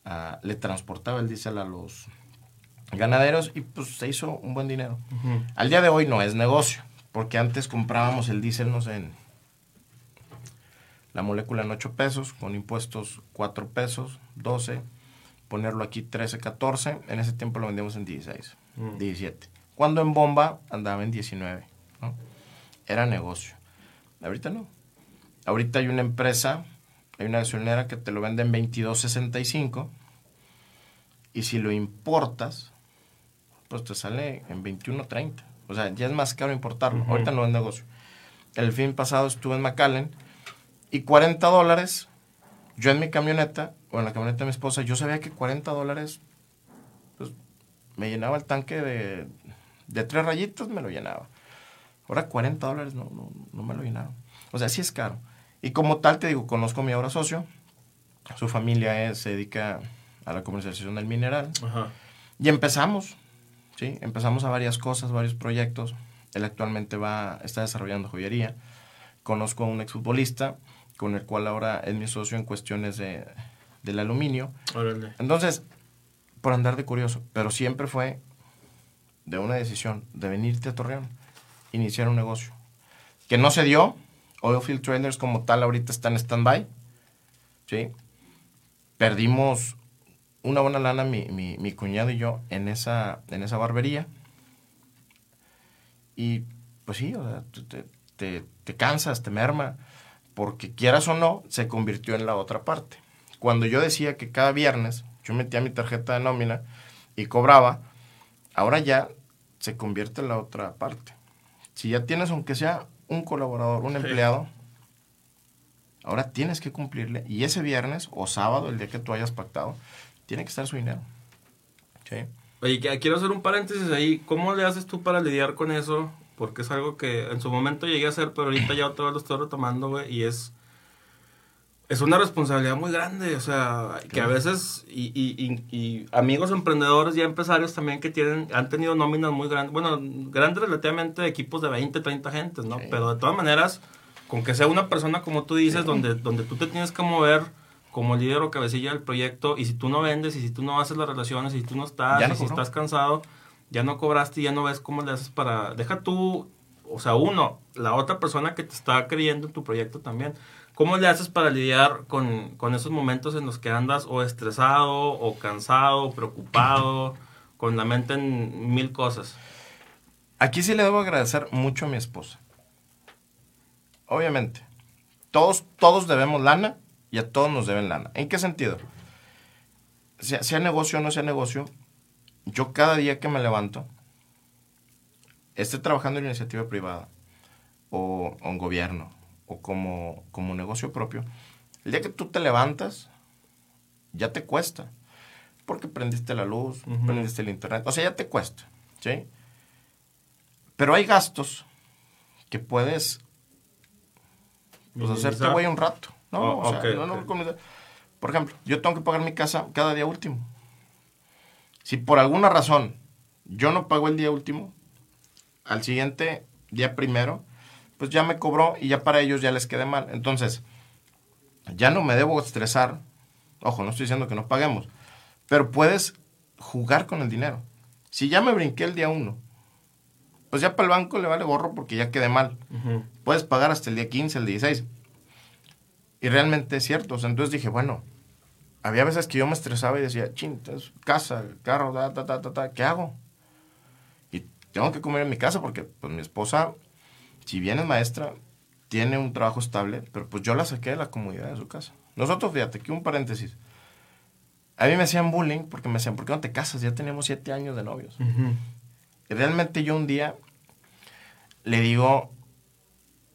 [0.08, 2.08] a le transportaba el diésel a los
[2.92, 5.00] ganaderos y pues se hizo un buen dinero.
[5.12, 5.46] Uh -huh.
[5.56, 9.12] Al día de hoy no es negocio, porque antes comprábamos el diésel, no sé, en
[11.14, 14.82] la molécula en 8 pesos, con impuestos 4 pesos, 12,
[15.50, 18.98] ponerlo aquí 13, 14, en ese tiempo lo vendíamos en 16, uh -huh.
[18.98, 19.50] 17.
[19.76, 21.66] Cuando en bomba andaba en 19,
[22.02, 22.16] ¿no?
[22.86, 23.56] Era negocio.
[24.24, 24.66] Ahorita no.
[25.46, 26.64] Ahorita hay una empresa,
[27.20, 29.90] hay una gasolinera que te lo vende en 22.65
[31.38, 32.74] y si lo importas,
[33.68, 35.44] pues te sale en 21.30.
[35.68, 37.04] O sea, ya es más caro importarlo.
[37.04, 37.12] Uh -huh.
[37.12, 37.86] Ahorita no es negocio.
[38.56, 40.10] El fin pasado estuve en McAllen
[40.90, 42.10] y 40 dólares,
[42.76, 45.70] yo en mi camioneta, o en la camioneta de mi esposa, yo sabía que 40
[45.70, 46.22] dólares,
[47.20, 47.34] pues
[47.98, 49.28] me llenaba el tanque de,
[49.86, 51.28] de tres rayitos, me lo llenaba.
[52.08, 54.16] Ahora 40 dólares no, no, no me lo llenaron.
[54.52, 55.20] O sea, sí es caro.
[55.62, 57.46] Y como tal, te digo, conozco a mi ahora socio.
[58.38, 59.82] Su familia es, se dedica
[60.28, 61.52] a la comercialización del mineral.
[61.64, 61.88] Ajá.
[62.38, 63.16] Y empezamos,
[63.78, 63.98] ¿sí?
[64.02, 65.96] Empezamos a varias cosas, varios proyectos.
[66.34, 68.56] Él actualmente va, está desarrollando joyería.
[69.24, 70.58] Conozco a un exfutbolista
[70.98, 73.26] con el cual ahora es mi socio en cuestiones de,
[73.84, 74.52] del aluminio.
[74.76, 75.14] Órale.
[75.18, 75.64] Entonces,
[76.42, 78.20] por andar de curioso, pero siempre fue
[79.24, 81.08] de una decisión de venirte a Torreón,
[81.72, 82.52] iniciar un negocio.
[83.30, 83.96] Que no se dio,
[84.42, 86.68] Oilfield Trailers como tal ahorita está en stand-by,
[87.66, 87.92] ¿sí?
[88.98, 89.77] Perdimos
[90.44, 94.08] una buena lana mi, mi, mi, cuñado y yo en esa, en esa barbería.
[96.16, 96.44] Y
[96.86, 99.78] pues sí, o sea, te, te, te, cansas, te merma,
[100.34, 102.98] porque quieras o no, se convirtió en la otra parte.
[103.40, 106.62] Cuando yo decía que cada viernes yo metía mi tarjeta de nómina
[107.16, 107.82] y cobraba,
[108.54, 109.10] ahora ya
[109.60, 111.14] se convierte en la otra parte.
[111.74, 113.98] Si ya tienes, aunque sea un colaborador, un sí.
[113.98, 114.48] empleado,
[116.04, 117.24] ahora tienes que cumplirle.
[117.28, 119.76] Y ese viernes o sábado, el día que tú hayas pactado,
[120.28, 121.00] tiene que estar su dinero.
[122.08, 122.18] ¿Sí?
[122.62, 124.20] Oye, quiero hacer un paréntesis ahí.
[124.20, 126.12] ¿Cómo le haces tú para lidiar con eso?
[126.36, 129.14] Porque es algo que en su momento llegué a hacer, pero ahorita ya otra vez
[129.14, 130.14] lo estoy retomando, güey.
[130.14, 130.54] Y es,
[131.88, 133.36] es una responsabilidad muy grande.
[133.36, 138.10] O sea, que a veces, y, y, y, y, amigos emprendedores y empresarios también que
[138.10, 139.98] tienen, han tenido nóminas muy grandes, bueno,
[140.30, 142.80] grandes relativamente equipos de 20, 30 gentes, ¿no?
[142.80, 142.86] Sí.
[142.90, 143.82] Pero de todas maneras,
[144.28, 145.88] con que sea una persona, como tú dices, sí.
[145.88, 147.44] donde, donde tú te tienes que mover
[147.98, 150.80] como líder o cabecilla del proyecto, y si tú no vendes, y si tú no
[150.80, 153.24] haces las relaciones, y si tú no estás, no y si estás cansado,
[153.72, 155.74] ya no cobraste y ya no ves cómo le haces para...
[155.74, 156.48] Deja tú,
[156.88, 160.36] o sea, uno, la otra persona que te está creyendo en tu proyecto también.
[160.76, 165.14] ¿Cómo le haces para lidiar con, con esos momentos en los que andas o estresado,
[165.14, 167.16] o cansado, o preocupado,
[167.58, 169.36] con la mente en mil cosas?
[170.38, 172.40] Aquí sí le debo agradecer mucho a mi esposa.
[174.06, 174.64] obviamente,
[175.32, 176.78] todos, todos debemos lana
[177.12, 178.12] y a todos nos deben lana.
[178.14, 178.78] ¿En qué sentido?
[180.20, 181.66] Sea, sea negocio o no sea negocio,
[182.46, 183.86] yo cada día que me levanto,
[185.56, 187.10] esté trabajando en iniciativa privada
[187.90, 189.12] o, o en gobierno
[189.48, 191.24] o como, como negocio propio,
[191.86, 193.10] el día que tú te levantas,
[194.14, 194.92] ya te cuesta.
[195.66, 198.64] Porque prendiste la luz, prendiste el internet, o sea, ya te cuesta.
[199.00, 199.28] ¿sí?
[200.76, 201.66] Pero hay gastos
[202.50, 203.20] que puedes
[204.98, 206.10] pues, hacerte güey un rato.
[206.38, 206.54] ¿No?
[206.60, 207.26] Oh, O sea, no, no
[208.20, 210.40] Por ejemplo, yo tengo que pagar mi casa cada día último.
[211.84, 212.96] Si por alguna razón
[213.46, 214.74] yo no pago el día último,
[215.64, 217.44] al siguiente día primero,
[217.98, 220.08] pues ya me cobró y ya para ellos ya les quedé mal.
[220.12, 220.64] Entonces,
[221.76, 223.02] ya no me debo estresar.
[223.62, 224.88] Ojo, no estoy diciendo que no paguemos,
[225.48, 226.14] pero puedes
[226.60, 227.64] jugar con el dinero.
[228.10, 229.38] Si ya me brinqué el día uno,
[230.50, 232.58] pues ya para el banco le vale gorro porque ya quedé mal.
[233.24, 234.86] Puedes pagar hasta el día 15, el 16.
[236.22, 237.16] Y realmente es cierto.
[237.16, 238.04] O sea, entonces dije, bueno,
[238.84, 242.54] había veces que yo me estresaba y decía, chin, es casa, carro, ta, ta, ta,
[242.54, 243.16] ta, ¿qué hago?
[244.32, 246.74] Y tengo que comer en mi casa porque pues mi esposa,
[247.46, 248.34] si bien es maestra,
[248.88, 251.94] tiene un trabajo estable, pero pues yo la saqué de la comodidad de su casa.
[252.16, 253.58] Nosotros, fíjate, aquí un paréntesis.
[254.78, 256.82] A mí me hacían bullying porque me decían, ¿por qué no te casas?
[256.82, 258.20] Ya teníamos siete años de novios.
[258.20, 258.54] Ujú.
[259.30, 260.36] Y realmente yo un día
[261.64, 262.32] le digo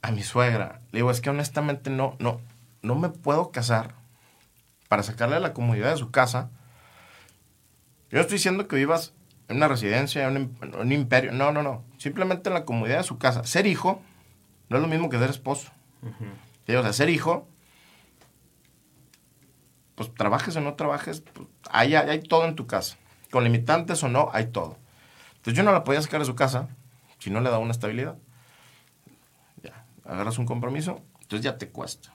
[0.00, 2.40] a mi suegra, le digo, es que honestamente no, no,
[2.82, 3.94] no me puedo casar
[4.88, 6.50] para sacarle la comodidad de su casa.
[8.10, 9.14] Yo no estoy diciendo que vivas
[9.48, 11.32] en una residencia, en un, imperio.
[11.32, 11.84] No, no, no.
[11.98, 13.44] Simplemente en la comodidad de su casa.
[13.44, 14.02] Ser hijo
[14.68, 15.70] no es lo mismo que ser esposo.
[16.02, 16.24] Ujú.
[16.66, 17.48] Sí, o sea, ser hijo,
[19.94, 22.96] pues trabajes o no trabajes, pues, hay, hay todo en tu casa.
[23.30, 24.78] Con limitantes o no, hay todo.
[25.36, 26.68] Entonces yo no la podía sacar de su casa
[27.18, 28.18] si no le daba una estabilidad.
[29.62, 32.14] Ya, agarras un compromiso, entonces ya te cuesta.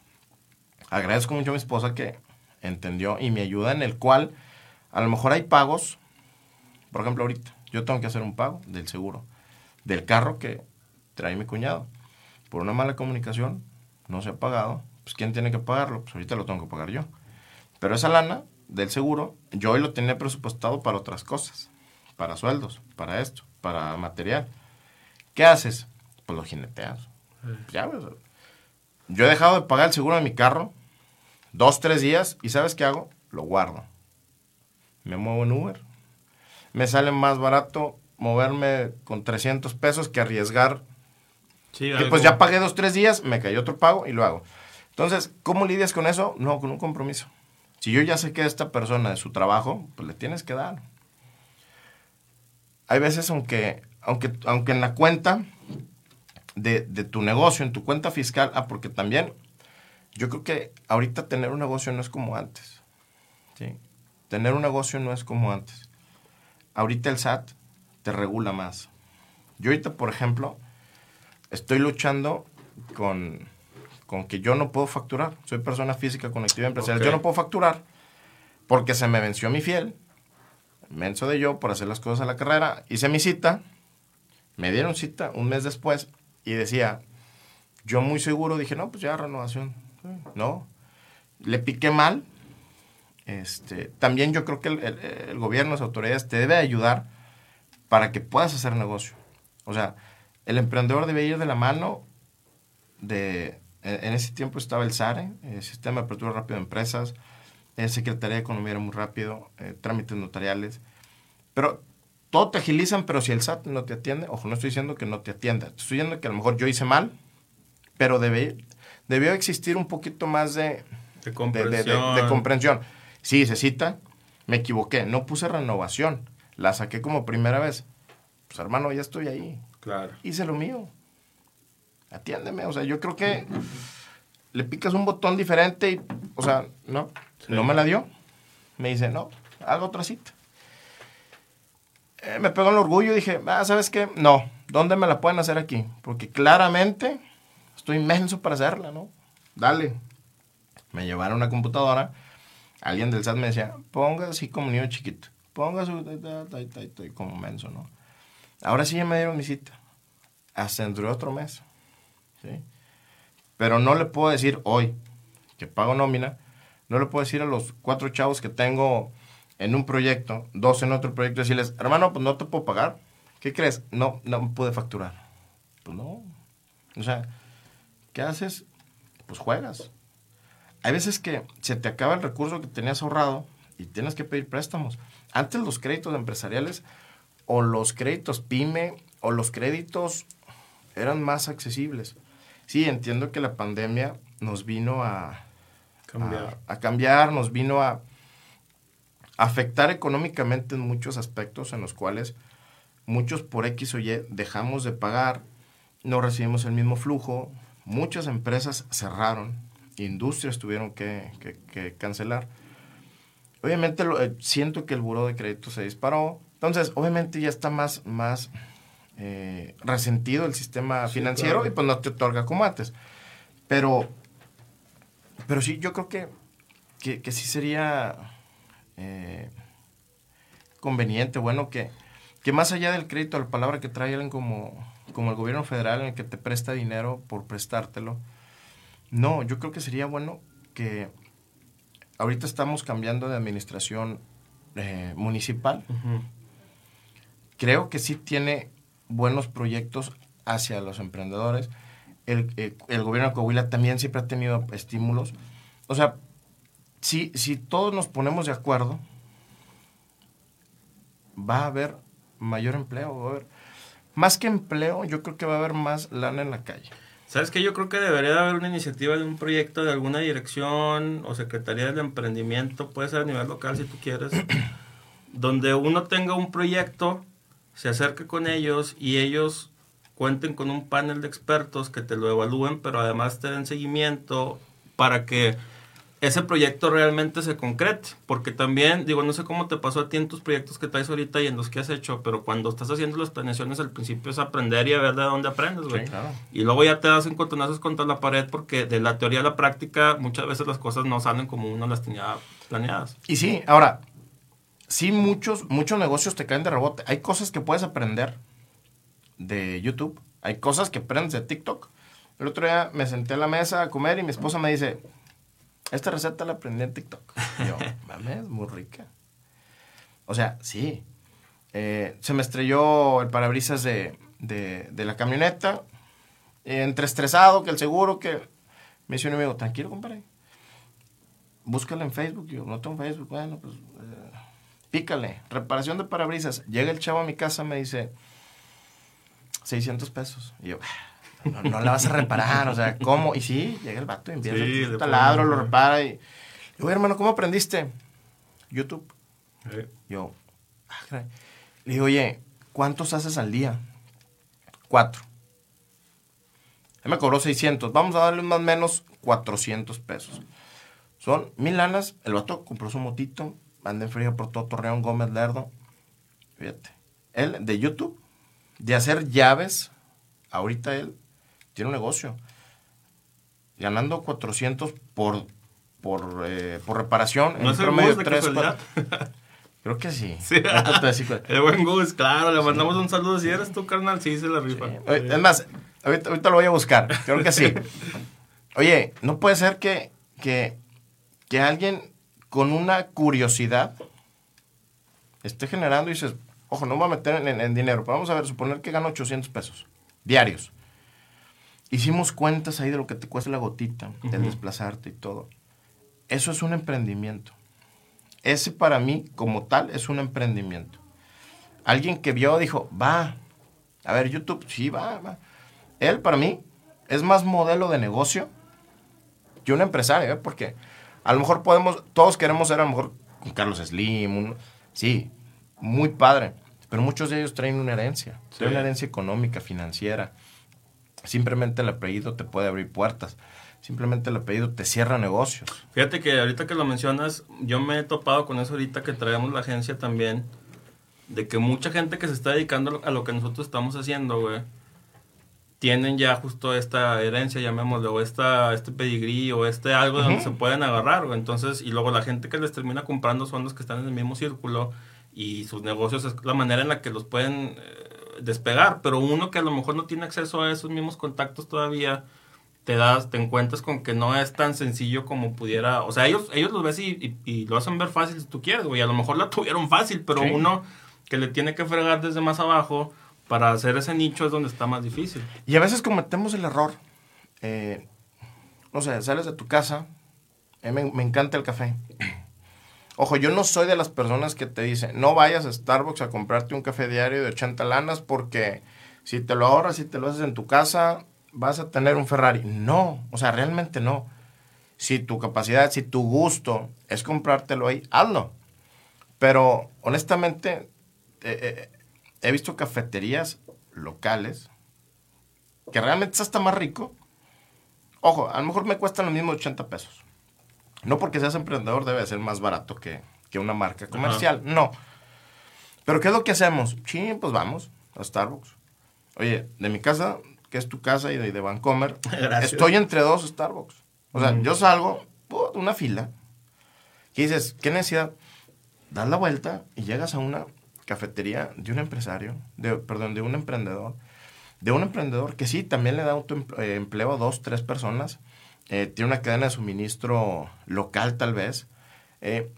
[0.90, 2.18] Agradezco mucho a mi esposa que
[2.62, 4.32] entendió y me ayuda en el cual
[4.92, 6.00] a lo mejor hay pagos,
[6.92, 9.26] por ejemplo ahorita, yo tengo que hacer un pago del seguro,
[9.84, 10.62] del carro que
[11.16, 11.86] trae mi cuñado.
[12.50, 13.64] Por una mala comunicación,
[14.08, 16.04] no se ha pagado, pues ¿quién tiene que pagarlo?
[16.04, 17.02] Pues ahorita lo tengo que pagar yo.
[17.80, 21.70] Pero esa lana del seguro, yo hoy lo tenía presupuestado para otras cosas,
[22.16, 24.48] para sueldos, para esto, para material.
[25.34, 25.88] ¿Qué haces?
[26.26, 27.10] Pues lo jineteas.
[27.72, 28.04] Ya, ves.
[29.08, 30.74] Yo he dejado de pagar el seguro de mi carro
[31.54, 33.10] dos, tres días y ¿sabes qué hago?
[33.32, 33.86] Lo guardo.
[35.04, 35.82] Me muevo en Uber.
[36.74, 40.84] Me sale más barato moverme con 300 pesos que arriesgar
[41.72, 44.42] Sí, que pues ya pagué dos, tres días, me cayó otro pago y lo hago.
[44.90, 46.34] Entonces, ¿cómo lidias con eso?
[46.40, 47.28] No, con un compromiso.
[47.80, 50.82] Si yo ya sé que esta persona de su trabajo, pues le tienes que dar.
[52.88, 55.46] Hay veces, aunque, aunque, aunque en la cuenta
[56.58, 59.34] de, de tu negocio, en tu cuenta fiscal, ah, porque también
[60.14, 62.82] yo creo que ahorita tener un negocio no es como antes.
[63.56, 63.76] ¿sí?
[64.28, 65.90] Tener un negocio no es como antes.
[66.74, 67.52] Ahorita el SAT
[68.02, 68.90] te regula más.
[69.60, 70.58] Yo ahorita, por ejemplo,
[71.52, 72.46] estoy luchando
[72.96, 73.48] con,
[74.08, 75.38] con que yo no puedo facturar.
[75.46, 77.06] Soy persona física con actividad empresarial.
[77.06, 77.84] Yo no puedo facturar
[78.66, 79.96] porque se me venció mi fiel.
[80.90, 82.86] Menso de yo por hacer las cosas a la carrera.
[82.90, 83.62] Hice mi cita.
[84.56, 86.08] Me dieron cita un mes después
[86.52, 87.02] y decía,
[87.86, 89.74] yo muy seguro dije, no, pues ya renovación.
[90.36, 90.68] No.
[91.40, 92.24] Le piqué mal.
[93.26, 97.08] Este, también yo creo que el, el- el gobierno, las autoridades te debe ayudar
[97.90, 99.16] para que puedas hacer negocio.
[99.66, 99.96] O sea,
[100.46, 102.08] el emprendedor debe ir de la mano
[103.02, 103.60] de...
[103.84, 107.14] En, ese tiempo estaba el SARE, el Sistema de Apertura Rápido de Empresas,
[107.90, 110.82] Secretaría de Economía era muy rápido, eh, trámites notariales.
[111.54, 111.84] Pero
[112.30, 115.06] todo te agilizan, pero si el SAT no te atiende, ojo, no estoy diciendo que
[115.06, 117.12] no te atienda, estoy diciendo que a lo mejor yo hice mal,
[117.98, 118.58] pero debe,
[119.08, 120.84] debió existir un poquito más de,
[121.24, 122.82] De de, de- de- comprensión.
[123.22, 124.00] Sí, se cita,
[124.46, 127.86] me equivoqué, no puse renovación, la saqué como primera vez.
[128.48, 130.14] Pues hermano, ya estoy ahí, Claro.
[130.24, 130.88] hice lo mío.
[132.12, 133.46] Atiéndeme, o sea, yo creo que
[134.54, 136.02] le picas un botón diferente y,
[136.36, 137.10] o sea, no,
[137.40, 137.48] Sí.
[137.54, 138.08] no me la dio.
[138.78, 139.30] Me dice, no,
[139.66, 140.32] haga otra cita.
[142.24, 144.10] Eh, me pegó el orgullo y dije, ah, ¿sabes qué?
[144.16, 145.86] No, ¿dónde me la pueden hacer aquí?
[146.02, 147.20] Porque claramente
[147.76, 149.10] estoy inmenso para hacerla, ¿no?
[149.56, 149.96] Dale.
[150.92, 152.14] Me llevaron una computadora.
[152.82, 155.28] Alguien del SAT me decía, ponga así como niño chiquito.
[155.54, 156.04] Ponga su...
[157.14, 157.90] como menso, ¿no?
[158.62, 159.74] Ahora sí ya me dieron mi cita.
[160.54, 161.62] Hasta dentro de otro mes.
[162.42, 162.62] ¿sí?
[163.58, 164.96] Pero no le puedo decir hoy
[165.58, 166.38] que pago nómina.
[166.90, 169.12] No le puedo decir a los cuatro chavos que tengo
[169.60, 173.00] en un proyecto, dos en otro proyecto, decirles, hermano, pues no te puedo pagar.
[173.40, 173.84] ¿Qué crees?
[173.92, 175.28] No, no pude facturar.
[175.84, 176.24] Pues no.
[176.96, 177.28] O sea,
[178.14, 178.66] ¿qué haces?
[179.26, 179.92] Pues juegas.
[180.84, 183.46] Hay veces que se te acaba el recurso que tenías ahorrado
[183.78, 184.98] y tienes que pedir préstamos.
[185.32, 186.84] Antes los créditos empresariales
[187.46, 190.26] o los créditos pyme o los créditos
[190.96, 192.16] eran más accesibles.
[192.66, 195.46] Sí, entiendo que la pandemia nos vino a
[196.06, 198.02] cambiar, a, cambiar nos vino a
[199.38, 202.36] afectar económicamente en muchos aspectos en los cuales
[203.06, 205.44] muchos por X o Y dejamos de pagar,
[206.04, 207.52] no recibimos el mismo flujo,
[207.86, 209.56] muchas empresas cerraron,
[209.96, 212.48] industrias tuvieron que, cancelar.
[213.64, 218.06] Obviamente eh, siento que el buro de crédito se disparó, entonces obviamente ya está más,
[218.06, 218.52] más
[219.18, 222.94] eh, resentido el sistema financiero y pues no te otorga como antes.
[223.68, 224.10] Pero,
[225.48, 226.28] pero sí, yo creo que,
[227.00, 228.37] que, sí sería
[228.98, 229.50] eh,
[230.80, 231.92] conveniente, bueno, que,
[232.44, 234.74] que más allá del crédito, la palabra que trae alguien como,
[235.14, 238.18] como el gobierno federal en el que te presta dinero por prestártelo,
[239.10, 240.40] no, yo creo que sería bueno
[240.74, 241.10] que
[242.18, 244.20] ahorita estamos cambiando de administración
[244.76, 245.84] eh, municipal.
[247.58, 248.70] Creo que sí tiene
[249.08, 250.12] buenos proyectos
[250.46, 251.70] hacia los emprendedores.
[252.26, 255.34] El, eh, el, gobierno de Coahuila también siempre ha tenido estímulos.
[255.88, 256.16] O sea,
[257.08, 259.00] si, si todos nos ponemos de acuerdo,
[261.38, 261.96] va a haber
[262.38, 263.18] mayor empleo.
[263.18, 263.48] Va a haber,
[264.14, 266.90] más que empleo, yo creo que va a haber más lana en la calle.
[267.26, 267.64] ¿Sabes qué?
[267.64, 271.34] Yo creo que debería de haber una iniciativa de un proyecto de alguna dirección o
[271.34, 274.34] secretaría de emprendimiento, puede ser a nivel local si tú quieres,
[275.32, 277.24] donde uno tenga un proyecto
[277.74, 279.70] se acerque con ellos y ellos
[280.16, 284.60] cuenten con un panel de expertos que te lo evalúen, pero además te den seguimiento
[284.98, 285.56] para que
[286.20, 288.10] ese proyecto realmente se concrete.
[288.26, 291.10] Porque también, digo, no sé cómo te pasó a ti en tus proyectos que traes
[291.10, 294.32] ahorita y en los que has hecho, pero cuando estás haciendo las planeaciones, al principio
[294.32, 296.06] es aprender y a ver de dónde aprendes, güey.
[296.52, 299.56] Y luego ya te das encontronazos contra la pared porque de la teoría a la
[299.56, 302.36] práctica muchas veces las cosas no salen como uno las tenía
[302.70, 303.18] planeadas.
[303.28, 304.02] Y sí, ahora,
[304.88, 307.04] sí muchos, muchos negocios te caen de rebote.
[307.08, 308.38] Hay cosas que puedes aprender
[309.38, 310.20] de YouTube.
[310.42, 311.90] Hay cosas que aprendes de TikTok.
[312.40, 315.00] El otro día me senté a la mesa a comer y mi esposa me dice,
[315.92, 317.34] esta receta la aprendí en TikTok.
[317.60, 319.08] Y yo, mames, muy rica.
[320.26, 321.04] O sea, sí.
[321.74, 325.84] Eh, se me estrelló el parabrisas de, de, la camioneta.
[326.66, 328.50] entre estresado, que el seguro, que...
[329.08, 330.24] Me dice un amigo, tranquilo, compadre.
[331.64, 332.48] Búscala en Facebook.
[332.48, 333.30] Yo, no tengo Facebook.
[333.30, 333.76] Bueno, pues...
[333.76, 334.32] Eh,
[334.92, 336.66] pícale, reparación de parabrisas.
[336.66, 338.12] Llega el chavo a mi casa, me dice,
[339.64, 340.54] 600 pesos.
[340.62, 340.80] Y yo,
[341.44, 343.36] no, no la vas a reparar, o sea, ¿cómo?
[343.36, 346.20] Y sí, llega el vato y empieza sí, el taladro, lo repara y...
[346.78, 347.92] Yo, hermano, ¿cómo aprendiste?
[348.70, 349.12] YouTube.
[350.08, 350.34] Yo,
[350.90, 351.24] ah,
[351.86, 352.40] le digo, oye,
[352.72, 353.80] ¿cuántos haces al día?
[354.88, 355.22] Cuatro.
[357.04, 357.92] Él me cobró 600.
[357.92, 360.42] Vamos a darle más o menos 400 pesos.
[361.18, 362.16] Son mil lanas.
[362.24, 365.72] El vato compró su motito, anda en frío por todo Torreón, Gómez Lerdo.
[366.58, 366.92] Fíjate.
[367.34, 368.20] Él, de YouTube,
[368.80, 369.92] de hacer llaves,
[370.52, 371.16] ahorita él
[371.78, 372.36] tiene un negocio.
[373.78, 375.46] Ganando 400 por,
[376.02, 377.54] por, eh, por reparación.
[377.60, 378.50] ¿No en es promedio de 3,
[379.84, 380.36] Creo que sí.
[381.48, 383.40] el buen Gus, claro, le mandamos un saludo.
[383.40, 384.88] Si eres tú, carnal, sí, se la rifa.
[385.06, 385.68] Es más,
[386.04, 387.08] ahorita, ahorita, lo voy a buscar.
[387.26, 387.72] Creo que sí.
[388.76, 390.12] Oye, no puede ser que,
[390.42, 390.80] que,
[391.48, 392.12] que alguien
[392.50, 393.94] con una curiosidad
[395.44, 396.34] esté generando y dices,
[396.70, 399.10] ojo, no me voy a meter en, dinero, pero vamos a ver, suponer que gano
[399.10, 399.86] 800 pesos
[400.24, 400.72] diarios.
[401.90, 405.50] Hicimos cuentas ahí de lo que te cuesta la gotita, el desplazarte y todo.
[406.28, 407.54] Eso es un emprendimiento.
[408.44, 411.00] Ese para mí, como tal, es un emprendimiento.
[411.86, 413.38] Alguien que vio dijo, va,
[414.04, 415.38] a ver, YouTube, sí, va, va.
[416.00, 416.60] Él, para mí,
[417.08, 418.50] es más modelo de negocio
[419.64, 420.38] que un empresario, ¿eh?
[420.38, 420.76] porque
[421.24, 424.56] a lo mejor podemos, todos queremos ser a lo mejor con Carlos Slim,
[424.94, 425.30] sí,
[425.80, 426.54] muy padre,
[426.90, 430.34] pero muchos de ellos traen una herencia, traen una herencia económica, financiera.
[431.28, 433.38] Simplemente el apellido te puede abrir puertas.
[433.82, 435.70] Simplemente el apellido te cierra negocios.
[435.92, 439.54] Fíjate que ahorita que lo mencionas, yo me he topado con eso ahorita que traemos
[439.54, 440.46] la agencia también,
[441.28, 444.62] de que mucha gente que se está dedicando a lo que nosotros estamos haciendo, güey,
[445.80, 450.50] tienen ya justo esta herencia, llamémoslo, o esta, este pedigrí, o este algo donde se
[450.52, 454.00] pueden agarrar, Entonces, y luego la gente que les termina comprando son los que están
[454.00, 454.92] en el mismo círculo
[455.34, 458.07] y sus negocios es la manera en la que los pueden eh,
[458.42, 459.02] despegar.
[459.02, 462.26] Pero uno que a lo mejor no tiene acceso a esos mismos contactos todavía,
[462.84, 466.04] te das, te encuentras con que no es tan sencillo como pudiera.
[466.04, 468.86] O sea, ellos, ellos los ves y, y, lo hacen ver fácil si tú quieres,
[468.86, 469.02] güey.
[469.02, 470.84] A lo mejor la tuvieron fácil, pero uno
[471.30, 473.14] que le tiene que fregar desde más abajo
[473.48, 475.44] para hacer ese nicho es donde está más difícil.
[475.66, 476.94] Y a veces cometemos el error
[477.62, 478.08] eh,
[478.94, 480.08] no sé, sales de tu casa,
[480.82, 481.96] me, me encanta el café.
[483.20, 486.30] Ojo, yo no soy de las personas que te dicen, no vayas a Starbucks a
[486.30, 488.84] comprarte un café diario de 80 lanas porque
[489.24, 492.28] si te lo ahorras, si te lo haces en tu casa, vas a tener un
[492.28, 492.62] Ferrari.
[492.64, 494.30] No, o sea, realmente no.
[494.98, 498.54] Si tu capacidad, si tu gusto es comprártelo ahí, hazlo.
[499.40, 500.92] Pero honestamente,
[501.42, 501.90] eh, eh,
[502.42, 503.60] he visto cafeterías
[503.94, 504.70] locales
[505.92, 507.16] que realmente es hasta más rico.
[508.22, 510.24] Ojo, a lo mejor me cuestan lo mismo 80 pesos.
[511.04, 514.62] No porque seas emprendedor debe ser más barato que, que una marca comercial.
[514.64, 514.92] No.
[516.06, 516.96] Pero ¿qué es lo que hacemos?
[517.06, 518.76] Sí, pues vamos a Starbucks.
[519.36, 520.38] Oye, de mi casa,
[520.70, 522.74] que es tu casa, y de, de Vancomer, Gracias.
[522.74, 524.04] estoy entre dos Starbucks.
[524.32, 525.26] O sea, yo salgo,
[525.74, 526.32] una fila.
[527.36, 528.32] Y dices, ¿qué necesidad?
[529.12, 530.66] Das la vuelta y llegas a una
[531.06, 534.16] cafetería de un empresario, de, perdón, de un emprendedor,
[534.82, 538.40] de un emprendedor que sí, también le da autoempleo a dos, tres personas,
[538.90, 541.88] eh, tiene una cadena de suministro local tal vez,
[542.42, 542.72] eh,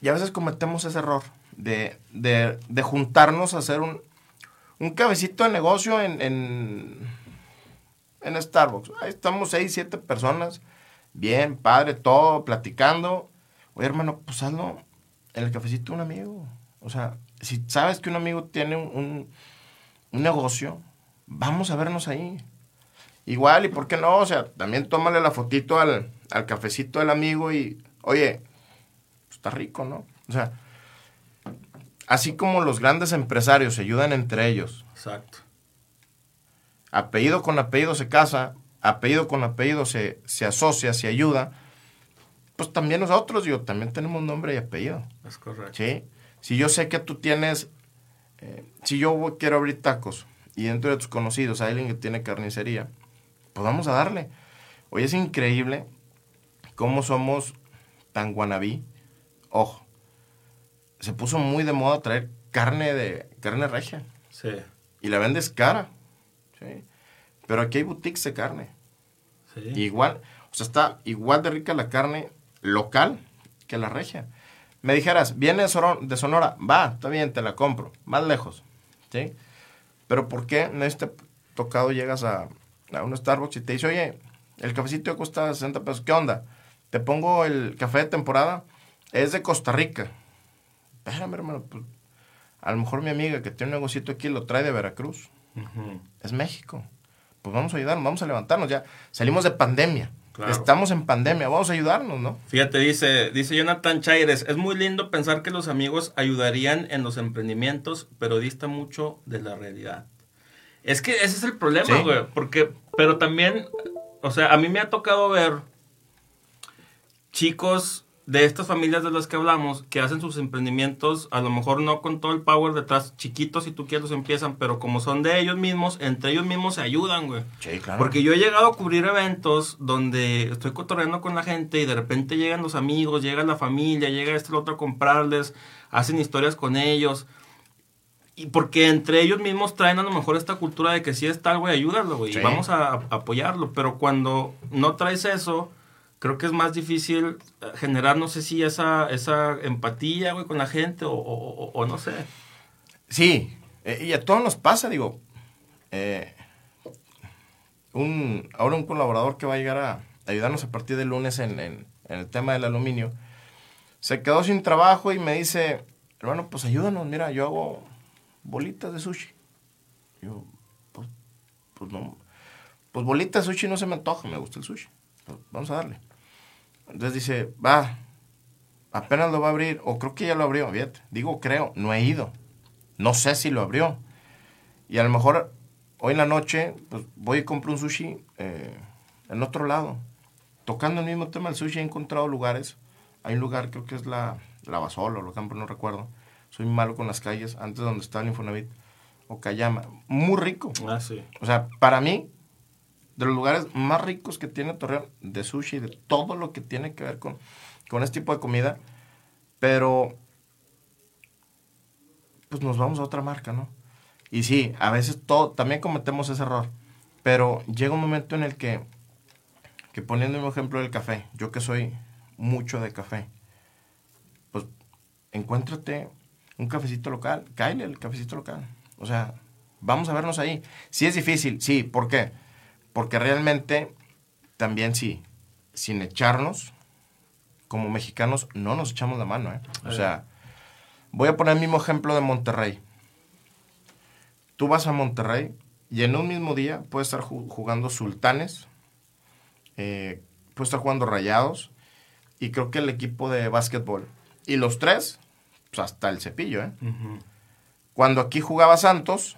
[0.00, 1.22] y a veces cometemos ese error
[1.56, 4.00] de, de, de juntarnos a hacer un,
[4.78, 6.98] un cabecito de negocio en, en,
[8.20, 8.92] en Starbucks.
[9.00, 10.60] Ahí estamos seis, siete personas,
[11.14, 13.30] bien, padre, todo, platicando.
[13.74, 14.82] Oye, hermano, pues hazlo
[15.34, 16.48] en el cafecito de un amigo.
[16.80, 19.30] O sea, si sabes que un amigo tiene un, un,
[20.12, 20.80] un negocio,
[21.26, 22.36] vamos a vernos ahí.
[23.28, 24.16] Igual, ¿y por qué no?
[24.16, 28.40] O sea, también tómale la fotito al, al cafecito del amigo y, oye,
[29.26, 30.06] pues, está rico, ¿no?
[30.30, 30.52] O sea,
[32.06, 35.40] así como los grandes empresarios se ayudan entre ellos, Exacto.
[36.90, 41.52] apellido con apellido se casa, apellido con apellido se, se asocia, se ayuda,
[42.56, 45.04] pues también nosotros, yo también tenemos nombre y apellido.
[45.26, 45.74] Es correcto.
[45.74, 46.02] ¿sí?
[46.40, 47.68] Si yo sé que tú tienes,
[48.38, 50.26] eh, si yo quiero abrir tacos
[50.56, 52.88] y dentro de tus conocidos hay alguien que tiene carnicería,
[53.58, 54.30] pues vamos a darle.
[54.90, 55.84] Hoy es increíble
[56.76, 57.54] cómo somos
[58.12, 58.84] tan guanabí.
[59.50, 59.84] Ojo,
[61.00, 64.50] se puso muy de moda traer carne de carne regia Sí.
[65.00, 65.88] y la vendes cara.
[66.60, 66.84] ¿sí?
[67.48, 68.70] Pero aquí hay boutiques de carne.
[69.54, 69.72] Sí.
[69.74, 70.20] Igual,
[70.52, 72.30] o sea, está igual de rica la carne
[72.60, 73.18] local
[73.66, 74.28] que la regia.
[74.82, 78.62] Me dijeras, viene de Sonora, de Sonora, va, está bien, te la compro, más lejos,
[79.10, 79.34] ¿sí?
[80.06, 81.10] Pero ¿por qué en este
[81.56, 82.48] tocado llegas a,
[82.92, 84.18] a un Starbucks y te dice, oye,
[84.58, 86.44] el cafecito cuesta 60 pesos, ¿qué onda?
[86.90, 88.64] Te pongo el café de temporada,
[89.12, 90.10] es de Costa Rica.
[91.04, 91.84] Espérame, hermano, pues,
[92.60, 95.30] a lo mejor mi amiga que tiene un negocito aquí lo trae de Veracruz
[96.22, 96.84] es México.
[97.42, 98.84] Pues vamos a ayudarnos, vamos a levantarnos ya.
[99.10, 100.10] Salimos de pandemia.
[100.32, 100.52] Claro.
[100.52, 102.38] Estamos en pandemia, vamos a ayudarnos, ¿no?
[102.46, 107.16] Fíjate, dice, dice Jonathan Chaires, es muy lindo pensar que los amigos ayudarían en los
[107.16, 110.06] emprendimientos, pero dista mucho de la realidad.
[110.82, 112.02] Es que ese es el problema, Sí.
[112.02, 113.66] güey, porque, pero también,
[114.22, 115.54] o sea, a mí me ha tocado ver
[117.32, 121.80] chicos de estas familias de las que hablamos que hacen sus emprendimientos, a lo mejor
[121.80, 125.22] no con todo el power detrás, chiquitos si tú quieres los empiezan, pero como son
[125.22, 127.42] de ellos mismos, entre ellos mismos se ayudan, güey.
[127.60, 127.98] Sí, claro.
[127.98, 131.94] Porque yo he llegado a cubrir eventos donde estoy cotorreando con la gente y de
[131.94, 135.54] repente llegan los amigos, llega la familia, llega este y el otro a comprarles,
[135.90, 137.26] hacen historias con ellos.
[138.40, 141.50] Y porque entre ellos mismos traen a lo mejor esta cultura de que si está
[141.50, 142.38] algo, ayúdalo, güey, Sí.
[142.38, 143.72] y vamos a, a apoyarlo.
[143.72, 145.72] Pero cuando no traes eso,
[146.20, 150.56] creo que es más difícil eh, generar, no sé si esa, esa empatía, güey, con
[150.58, 152.12] la gente o, o- o- o no sé.
[153.08, 155.18] Sí, eh, y a todos nos pasa, digo.
[155.90, 156.34] eh,
[157.92, 161.58] un, ahora un colaborador que va a llegar a ayudarnos a partir del lunes en,
[161.58, 163.12] en- en el tema del aluminio,
[164.00, 165.84] se quedó sin trabajo y me dice,
[166.20, 167.82] hermano, pues ayúdanos, mira, yo hago
[168.48, 169.28] bolitas de sushi.
[170.22, 170.44] Yo,
[170.92, 171.06] pues,
[171.74, 172.16] pues no,
[172.92, 174.88] pues bolitas de sushi no se me antoja, me gusta el sushi.
[175.24, 176.00] Pues, vamos a darle.
[176.88, 177.98] Entonces dice, va,
[178.92, 181.00] apenas lo va a abrir, o creo que ya lo abrió, fíjate.
[181.10, 182.32] Digo, creo, no he ido.
[182.96, 183.98] No sé si lo abrió.
[184.88, 185.52] Y a lo mejor
[186.00, 188.74] hoy en la noche pues, voy y compro un sushi eh,
[189.28, 189.98] en otro lado.
[190.64, 192.78] Tocando el mismo tema del sushi he encontrado lugares.
[193.22, 196.08] Hay un lugar, creo que es la, la Basol o lo campo, no recuerdo.
[196.50, 198.68] Soy malo con las calles, antes donde estaba el Infonavit.
[199.28, 199.82] O Cayama.
[200.06, 200.72] Muy rico.
[200.88, 201.22] Ah, sí.
[201.40, 202.30] O sea, para mí,
[203.16, 206.94] de los lugares más ricos que tiene Torreón, de sushi, de todo lo que tiene
[206.94, 207.36] que ver con,
[207.88, 208.78] con este tipo de comida,
[209.58, 210.16] pero
[212.48, 213.68] pues nos vamos a otra marca, ¿no?
[214.30, 216.68] Y sí, a veces todo, también cometemos ese error,
[217.22, 218.80] pero llega un momento en el que,
[219.92, 221.94] que poniendo un ejemplo del café, yo que soy
[222.36, 223.28] mucho de café,
[224.52, 224.66] pues
[225.32, 226.08] encuéntrate
[226.58, 228.66] un cafecito local, cáele el cafecito local.
[228.98, 229.34] O sea,
[229.80, 230.62] vamos a vernos ahí.
[230.90, 232.32] Sí es difícil, sí, ¿por qué?
[232.92, 233.94] Porque realmente
[234.56, 235.22] también sí,
[235.72, 236.74] sin echarnos,
[237.68, 239.60] como mexicanos, no nos echamos la mano, ¿eh?
[239.84, 240.24] O sea,
[241.12, 242.80] voy a poner el mismo ejemplo de Monterrey.
[244.56, 245.54] Tú vas a Monterrey
[245.90, 248.66] y en un mismo día puedes estar jugando sultanes,
[249.76, 250.22] eh,
[250.54, 251.70] puedes estar jugando rayados
[252.40, 254.08] y creo que el equipo de básquetbol.
[254.46, 255.20] Y los tres,
[255.70, 256.72] pues hasta el cepillo, ¿eh?
[257.92, 259.36] Cuando aquí jugaba Santos,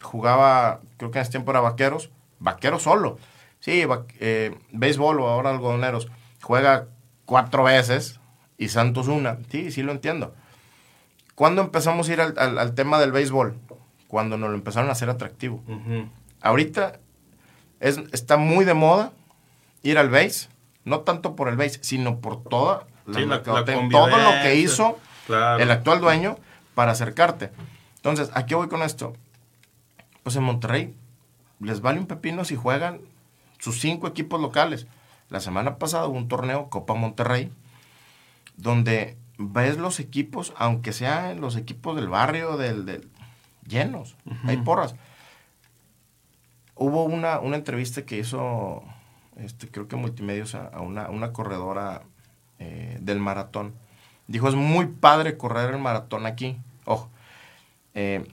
[0.00, 3.18] jugaba, creo que en ese tiempo era Vaqueros, Vaqueros solo.
[3.60, 3.84] Sí,
[4.20, 6.08] eh, béisbol o ahora algodoneros.
[6.42, 6.88] Juega
[7.24, 8.20] cuatro veces
[8.58, 9.38] y Santos una.
[9.50, 10.34] Sí, sí lo entiendo.
[11.34, 13.58] ¿Cuándo empezamos a ir al, tema del béisbol?
[14.08, 15.62] Cuando nos lo empezaron a hacer atractivo.
[16.42, 17.00] Ahorita
[17.80, 19.12] es, está muy de moda
[19.82, 20.50] ir al béis,
[20.84, 24.98] no tanto por el béis, sino por toda la, todo lo que hizo
[25.30, 26.36] el actual dueño
[26.74, 27.50] para acercarte.
[27.96, 29.14] Entonces, ¿a qué voy con esto?
[30.22, 30.94] Pues en Monterrey
[31.60, 33.00] les vale un pepino si juegan
[33.58, 34.86] sus cinco equipos locales.
[35.28, 37.52] La semana pasada hubo un torneo Copa Monterrey
[38.56, 43.08] donde ves los equipos, aunque sean los equipos del barrio, del,
[43.66, 44.94] llenos, hay porras.
[46.74, 48.82] Hubo una, una entrevista que hizo,
[49.36, 52.02] este, creo que Multimedios, a, una, corredora
[52.58, 53.74] eh, del maratón.
[54.30, 56.56] Dijo, es muy padre correr el maratón aquí.
[56.84, 57.10] Ojo,
[57.94, 58.24] eh,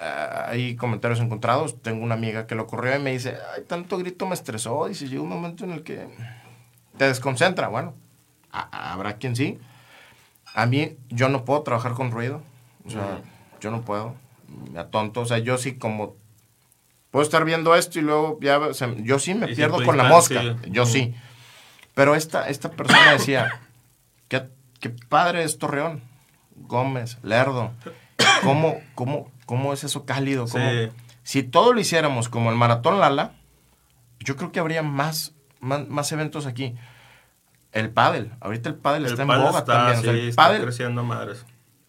[0.00, 1.80] Ah, hay comentarios encontrados.
[1.82, 4.86] Tengo una amiga que lo corrió y me dice, ay, tanto grito me estresó.
[4.88, 6.06] Dice, llega un momento en el que
[6.98, 7.68] te desconcentra.
[7.68, 7.94] Bueno,
[8.50, 9.58] habrá quien sí.
[10.54, 12.42] A mí, yo no puedo trabajar con ruido.
[12.84, 13.20] O sea,
[13.60, 14.14] yo no puedo.
[14.70, 15.20] Me atonto.
[15.20, 16.16] O sea, yo sí como...
[17.10, 18.60] Puedo estar viendo esto y luego ya...
[18.98, 20.56] yo sí me pierdo con la mosca.
[20.68, 21.14] Yo sí.
[21.94, 23.62] Pero esta, esta persona decía,
[24.28, 24.48] qué,
[24.80, 26.02] qué padre es Torreón.
[26.56, 27.72] Gómez, Lerdo.
[28.42, 30.46] ¿Cómo, cómo, cómo es eso cálido?
[31.22, 33.32] Si todo lo hiciéramos como el Maratón Lala,
[34.20, 36.74] yo creo que habría más, más, eventos aquí.
[37.72, 40.08] El pádel, ahorita el pádel está en boga también.
[40.08, 41.44] el está creciendo madres.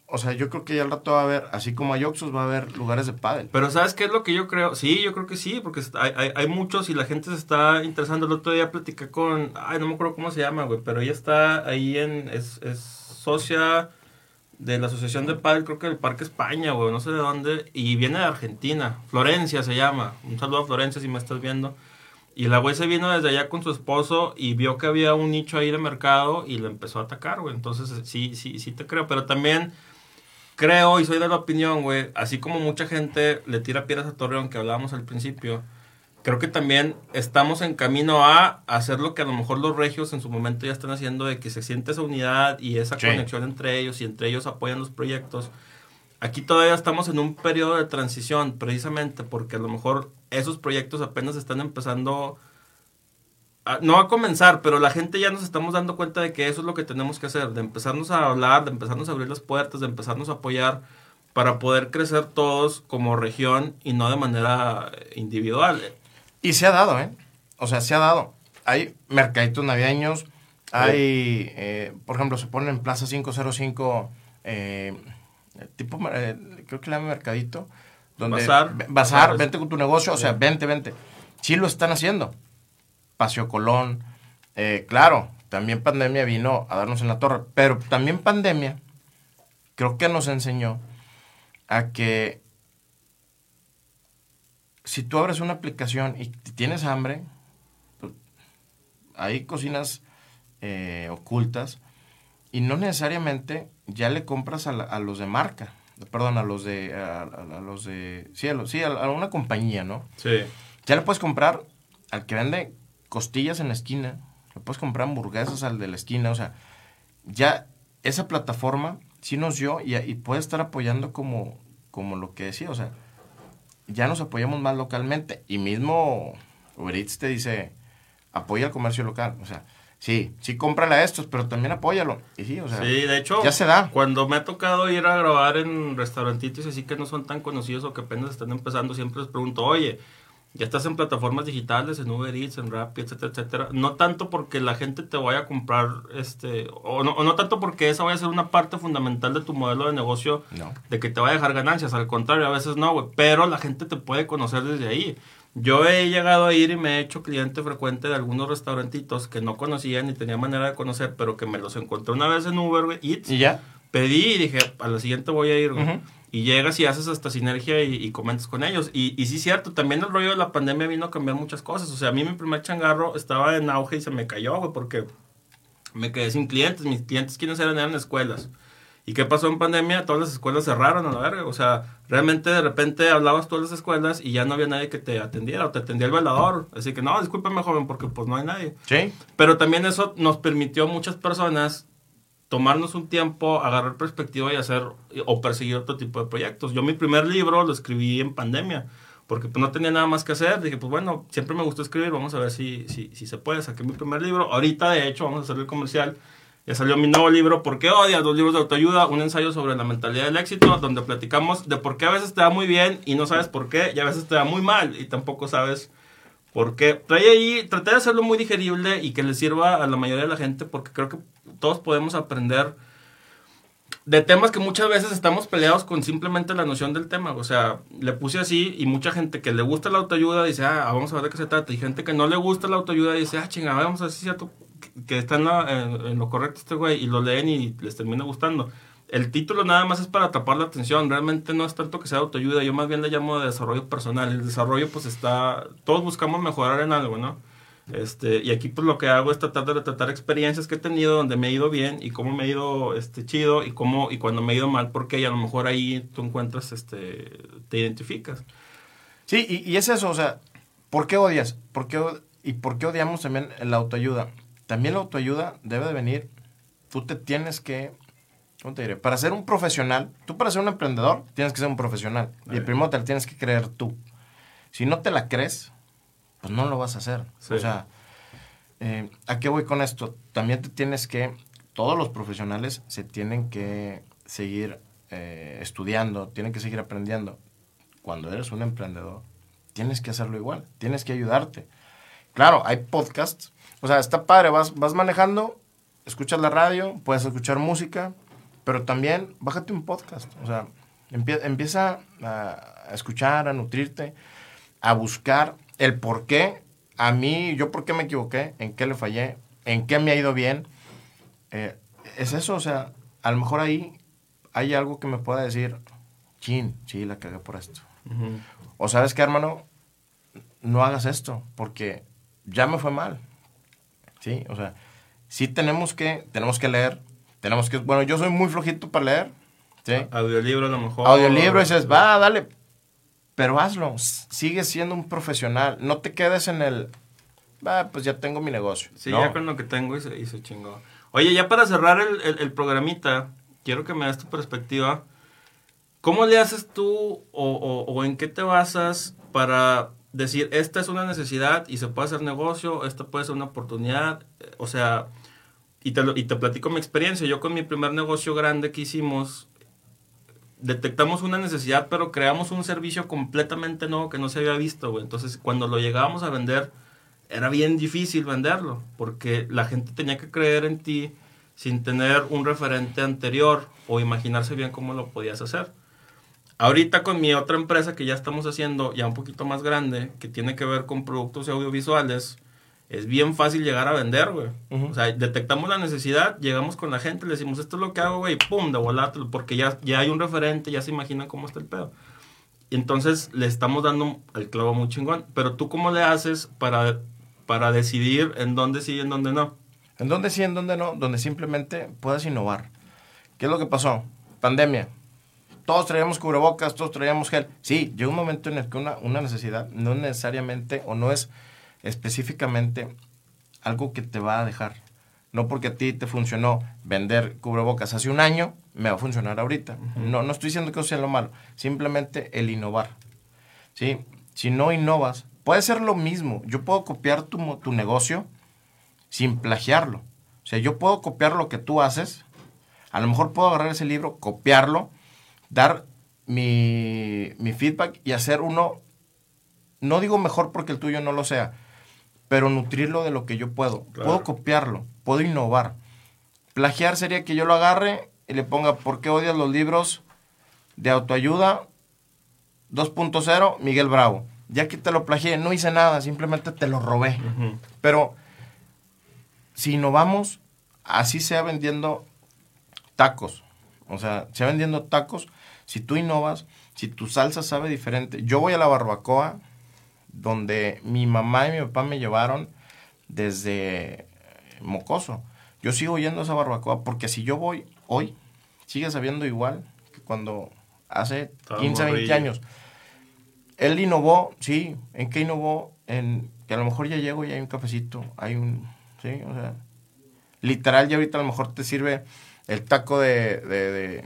[0.09, 2.33] O sea, yo creo que ya al rato va a haber, así como hay Oxus,
[2.33, 3.49] va a haber lugares de pádel.
[3.51, 4.73] Pero ¿sabes qué es lo que yo creo?
[4.73, 8.25] Sí, yo creo que sí, porque hay, hay, muchos y la gente se está interesando.
[8.25, 11.11] El otro día platicé con, ay, no me acuerdo cómo se llama, güey, pero ella
[11.11, 13.89] está ahí en, es, es socia
[14.59, 17.69] de la Asociación de Padel, creo que del Parque España, güey, no sé de dónde,
[17.73, 21.75] y viene de Argentina, Florencia se llama, un saludo a Florencia si me estás viendo,
[22.35, 25.31] y la güey se vino desde allá con su esposo y vio que había un
[25.31, 28.87] nicho ahí de mercado y lo empezó a atacar, güey, entonces sí, sí, sí te
[28.87, 29.73] creo, pero también
[30.57, 34.17] creo y soy de la opinión, güey, así como mucha gente le tira piedras a
[34.17, 35.63] Torreón, que hablábamos al principio,
[36.23, 40.11] creo que también estamos en camino a hacer lo que a lo mejor los regios
[40.11, 43.43] en su momento ya están haciendo, de que se siente esa unidad y esa conexión
[43.43, 45.51] entre ellos y entre ellos apoyan los proyectos.
[46.19, 51.01] Aquí todavía estamos en un periodo de transición, precisamente porque a lo mejor esos proyectos
[51.01, 52.39] apenas están empezando,
[53.81, 56.65] no a comenzar, pero la gente ya nos estamos dando cuenta de que eso es
[56.65, 59.81] lo que tenemos que hacer, de empezarnos a hablar, de empezarnos a abrir las puertas,
[59.81, 60.81] de empezarnos a apoyar
[61.33, 65.81] para poder crecer todos como región y no de manera individual.
[66.41, 67.11] Y se ha dado, ¿eh?
[67.57, 68.33] O sea, se ha dado.
[68.65, 70.25] Hay mercaditos navideños,
[70.71, 74.11] hay, eh, por ejemplo, se pone en Plaza 505,
[74.43, 74.95] eh,
[75.75, 76.35] tipo, eh,
[76.67, 77.67] creo que le llama mercadito,
[78.17, 78.37] donde...
[78.37, 78.87] Bazar.
[78.87, 80.93] Bazar, vente con tu negocio, o sea, vente, vente.
[81.41, 82.33] Sí lo están haciendo.
[83.17, 84.03] Paseo Colón,
[84.87, 88.77] claro, también pandemia vino a darnos en la torre, pero también pandemia
[89.75, 90.79] creo que nos enseñó
[91.67, 92.41] a que
[94.83, 97.21] si tú abres una aplicación y tienes hambre,
[97.99, 98.13] pues,
[99.15, 100.01] hay cocinas
[100.61, 101.79] eh, ocultas
[102.51, 105.73] y no necesariamente ya le compras a, los de marca,
[106.09, 107.25] perdón, a los de, a,
[107.61, 110.05] los de, sí, a, sí, a, una compañía, ¿no?
[110.15, 110.39] Sí.
[110.85, 111.63] Ya le puedes comprar
[112.11, 112.73] al que vende
[113.17, 114.19] costillas en la esquina,
[114.53, 116.53] le puedes comprar hamburguesas al de la esquina, o sea,
[117.25, 117.65] ya
[118.03, 121.57] esa plataforma sí nos dio y, y puede estar apoyando como,
[121.89, 122.91] como lo que decía, o sea,
[123.87, 125.43] ya nos apoyamos más localmente.
[125.47, 126.33] Y mismo
[126.75, 127.73] Uber Eats te dice,
[128.33, 129.35] apoya el comercio local.
[129.41, 129.65] O sea,
[129.97, 132.21] sí, sí cómprale a estos, pero también apóyalo.
[132.37, 133.89] Y sí, o sea, sí, de hecho, ya se da.
[133.89, 137.83] Cuando me ha tocado ir a grabar en restaurantitos así que no son tan conocidos
[137.83, 139.99] o que apenas están empezando, siempre les pregunto, oye,
[140.53, 143.69] ya estás en plataformas digitales, en Uber Eats, en Rappi, etcétera, etcétera.
[143.71, 147.59] No tanto porque la gente te vaya a comprar, este, o no, o no tanto
[147.59, 150.43] porque esa vaya a ser una parte fundamental de tu modelo de negocio,
[150.89, 151.93] de que te vaya a dejar ganancias.
[151.93, 153.05] Al contrario, a veces no, güey.
[153.15, 155.15] Pero la gente te puede conocer desde ahí.
[155.53, 159.41] Yo he llegado a ir y me he hecho cliente frecuente de algunos restaurantitos que
[159.41, 162.57] no conocía ni tenía manera de conocer, pero que me los encontré una vez en
[162.57, 163.29] Uber Eats.
[163.29, 163.61] ¿Y ya?
[163.89, 165.99] Pedí y dije, a la siguiente voy a ir, güey.
[166.31, 168.89] Y llegas y haces hasta sinergia y, y comentas con ellos.
[168.93, 171.89] Y, y sí, cierto, también el rollo de la pandemia vino a cambiar muchas cosas.
[171.91, 174.73] O sea, a mí mi primer changarro estaba en auge y se me cayó, güey,
[174.73, 175.05] porque
[175.93, 176.85] me quedé sin clientes.
[176.85, 177.77] Mis clientes, ¿quiénes eran?
[177.77, 178.49] Eran escuelas.
[179.05, 180.05] ¿Y qué pasó en pandemia?
[180.05, 181.45] Todas las escuelas cerraron a la verga.
[181.45, 184.97] O sea, realmente de repente hablabas todas las escuelas y ya no había nadie que
[184.97, 186.67] te atendiera o te atendía el velador.
[186.75, 188.75] Así que no, discúlpeme, joven, porque pues no hay nadie.
[188.85, 189.13] Sí.
[189.37, 191.87] Pero también eso nos permitió a muchas personas
[192.49, 194.83] tomarnos un tiempo, agarrar perspectiva y hacer
[195.25, 196.73] o perseguir otro tipo de proyectos.
[196.73, 198.87] Yo mi primer libro lo escribí en pandemia,
[199.27, 200.61] porque pues, no tenía nada más que hacer.
[200.61, 203.61] Dije, pues bueno, siempre me gustó escribir, vamos a ver si, si, si se puede.
[203.61, 204.53] Saqué mi primer libro.
[204.53, 206.17] Ahorita, de hecho, vamos a hacer el comercial.
[206.65, 208.23] Ya salió mi nuevo libro, ¿Por qué odias?
[208.23, 211.95] Dos libros de autoayuda, un ensayo sobre la mentalidad del éxito, donde platicamos de por
[211.95, 214.27] qué a veces te va muy bien y no sabes por qué, y a veces
[214.27, 215.89] te va muy mal y tampoco sabes
[216.53, 216.93] por qué.
[216.93, 220.29] Trae ahí, traté de hacerlo muy digerible y que le sirva a la mayoría de
[220.29, 221.17] la gente, porque creo que
[221.59, 222.75] todos podemos aprender
[224.07, 227.33] de temas que muchas veces estamos peleados con simplemente la noción del tema.
[227.33, 230.85] O sea, le puse así y mucha gente que le gusta la autoayuda dice, ah,
[230.93, 231.73] vamos a ver de qué se trata.
[231.73, 234.19] Y gente que no le gusta la autoayuda dice, ah, chinga, vamos a ver si
[234.19, 234.49] es cierto
[235.05, 237.03] que está en, en, lo correcto este güey.
[237.03, 238.69] Y lo leen y les termina gustando.
[239.09, 241.09] El título nada más es para atrapar la atención.
[241.09, 242.63] Realmente no es tanto que sea autoayuda.
[242.63, 244.31] Yo más bien le llamo de desarrollo personal.
[244.31, 245.67] El desarrollo pues está...
[245.85, 247.37] Todos buscamos mejorar en algo, ¿no?
[247.93, 251.15] Este, y aquí pues lo que hago es tratar de retratar experiencias que he tenido
[251.15, 254.17] donde me he ido bien y cómo me he ido este, chido y cómo y
[254.17, 257.31] cuando me he ido mal porque y a lo mejor ahí tú encuentras, este,
[257.69, 258.43] te identificas.
[259.25, 260.41] Sí, y, y es eso, o sea,
[260.89, 261.57] ¿por qué odias?
[261.71, 262.01] ¿Por qué,
[262.43, 264.29] ¿Y por qué odiamos también la autoayuda?
[264.67, 266.29] También la autoayuda debe de venir,
[266.89, 267.91] tú te tienes que,
[268.61, 268.95] ¿cómo te diré?
[268.95, 272.31] Para ser un profesional, tú para ser un emprendedor tienes que ser un profesional.
[272.51, 273.95] Y primero te la tienes que creer tú.
[274.71, 275.71] Si no te la crees,
[276.41, 277.25] pues no lo vas a hacer.
[277.39, 277.53] Sí.
[277.53, 277.87] O sea,
[278.79, 280.15] eh, ¿a qué voy con esto?
[280.33, 281.33] También te tienes que,
[281.73, 284.79] todos los profesionales se tienen que seguir
[285.09, 287.39] eh, estudiando, tienen que seguir aprendiendo.
[288.01, 289.21] Cuando eres un emprendedor,
[289.73, 291.67] tienes que hacerlo igual, tienes que ayudarte.
[292.33, 295.59] Claro, hay podcasts, o sea, está padre, vas, vas manejando,
[296.05, 298.13] escuchas la radio, puedes escuchar música,
[298.67, 300.67] pero también bájate un podcast, o sea,
[301.09, 304.13] empie empieza a, a escuchar, a nutrirte,
[304.81, 306.63] a buscar el por qué,
[306.97, 310.15] a mí, yo por qué me equivoqué, en qué le fallé, en qué me ha
[310.15, 310.67] ido bien.
[311.51, 311.77] Eh,
[312.17, 312.91] es eso, o sea,
[313.21, 313.93] a lo mejor ahí
[314.51, 315.77] hay algo que me pueda decir,
[316.41, 317.79] chin, sí, la cagué por esto.
[318.03, 318.41] Uh -huh.
[318.75, 319.63] O sabes qué, hermano,
[320.61, 322.03] no hagas esto, porque
[322.43, 323.21] ya me fue mal.
[324.19, 324.73] Sí, o sea,
[325.29, 327.01] sí tenemos que, tenemos que leer,
[327.47, 329.31] tenemos que, bueno, yo soy muy flojito para leer.
[329.85, 329.93] ¿sí?
[330.11, 331.07] Audiolibro a lo mejor.
[331.07, 332.49] Audiolibro, dices, va, dale,
[333.35, 336.89] pero hazlo, sigue siendo un profesional, no te quedes en el,
[337.65, 338.91] ah, pues ya tengo mi negocio.
[338.95, 339.21] Sí, no.
[339.21, 340.81] ya con lo que tengo y se, y se chingó.
[341.11, 343.29] Oye, ya para cerrar el, el, el, programita,
[343.63, 345.05] quiero que me des tu perspectiva.
[346.01, 350.89] ¿Cómo le haces tú o, o, o, en qué te basas para decir, esta es
[350.89, 354.25] una necesidad y se puede hacer negocio, esta puede ser una oportunidad?
[354.57, 355.07] O sea,
[355.83, 357.27] y te, y te platico mi experiencia.
[357.27, 359.47] Yo con mi primer negocio grande que hicimos,
[360.59, 365.03] detectamos una necesidad, pero creamos un servicio completamente nuevo que no se había visto, güey.
[365.03, 366.71] Entonces, cuando lo llegábamos a vender,
[367.29, 371.11] era bien difícil venderlo, porque la gente tenía que creer en ti
[371.55, 375.73] sin tener un referente anterior o imaginarse bien cómo lo podías hacer.
[376.59, 380.27] Ahorita con mi otra empresa que ya estamos haciendo, ya un poquito más grande, que
[380.27, 382.37] tiene que ver con productos audiovisuales,
[382.89, 384.47] es bien fácil llegar a vender, güey.
[384.69, 384.91] Uh -huh.
[384.91, 388.01] O sea, detectamos la necesidad, llegamos con la gente, le decimos, esto es lo que
[388.01, 391.27] hago, güey, y pum, de volarte, porque ya, ya hay un referente, ya se imaginan
[391.27, 391.91] cómo está el pedo.
[392.69, 395.25] Y entonces le estamos dando el clavo muy chingón.
[395.33, 396.99] Pero tú, ¿cómo le haces para,
[397.45, 399.55] para decidir en dónde sí y en dónde no?
[399.99, 402.69] En dónde sí, en dónde no, donde simplemente puedas innovar.
[403.37, 404.03] ¿Qué es lo que pasó?
[404.41, 404.89] Pandemia.
[405.65, 407.47] Todos traíamos cubrebocas, todos traíamos gel.
[407.61, 411.29] Sí, llega un momento en el que una, una necesidad no necesariamente o no es
[411.83, 412.95] específicamente
[413.61, 414.75] algo que te va a dejar.
[415.31, 419.39] No porque a ti te funcionó vender cubrebocas hace un año, me va a funcionar
[419.39, 419.73] ahorita.
[419.73, 420.03] Uh -huh.
[420.05, 422.89] No, no estoy diciendo que eso sea lo malo, simplemente el innovar.
[423.73, 423.99] ¿sí?
[424.33, 426.41] Si no innovas, puede ser lo mismo.
[426.45, 428.25] Yo puedo copiar tu, tu negocio
[429.09, 429.99] sin plagiarlo.
[430.43, 432.25] O sea, yo puedo copiar lo que tú haces.
[432.91, 434.89] A lo mejor puedo agarrar ese libro, copiarlo,
[435.49, 435.85] dar
[436.25, 438.81] mi, mi feedback y hacer uno,
[439.81, 441.53] no digo mejor porque el tuyo no lo sea,
[442.27, 443.85] pero nutrirlo de lo que yo puedo.
[443.93, 444.09] Claro.
[444.09, 445.75] Puedo copiarlo, puedo innovar.
[446.53, 450.03] Plagiar sería que yo lo agarre y le ponga, ¿por qué odias los libros
[450.75, 451.67] de autoayuda
[452.71, 454.25] 2.0 Miguel Bravo?
[454.49, 457.19] Ya que te lo plagié, no hice nada, simplemente te lo robé.
[457.19, 457.59] Uh -huh.
[457.81, 458.15] Pero
[459.53, 460.39] si innovamos,
[460.83, 462.05] así sea vendiendo
[462.95, 463.43] tacos,
[463.87, 465.27] o sea, sea vendiendo tacos,
[465.65, 468.23] Si tú innovas, si tu salsa sabe diferente.
[468.23, 469.41] Yo voy a la barbacoa
[470.07, 472.49] donde mi mamá y mi papá me llevaron
[473.07, 474.07] desde
[474.61, 475.21] mocoso.
[475.61, 478.15] Yo sigo yendo a esa barbacoa porque si yo voy hoy,
[478.65, 480.49] sigue sabiendo igual que cuando
[480.89, 482.41] hace 15, 20 años.
[483.57, 485.73] Él innovó, sí, ¿en qué innovó?
[485.87, 488.67] En que a lo mejor ya llego y hay un cafecito, hay un,
[489.01, 489.55] sí, o sea,
[490.41, 492.03] literal ya ahorita a lo mejor te sirve
[492.47, 494.03] el taco de, de,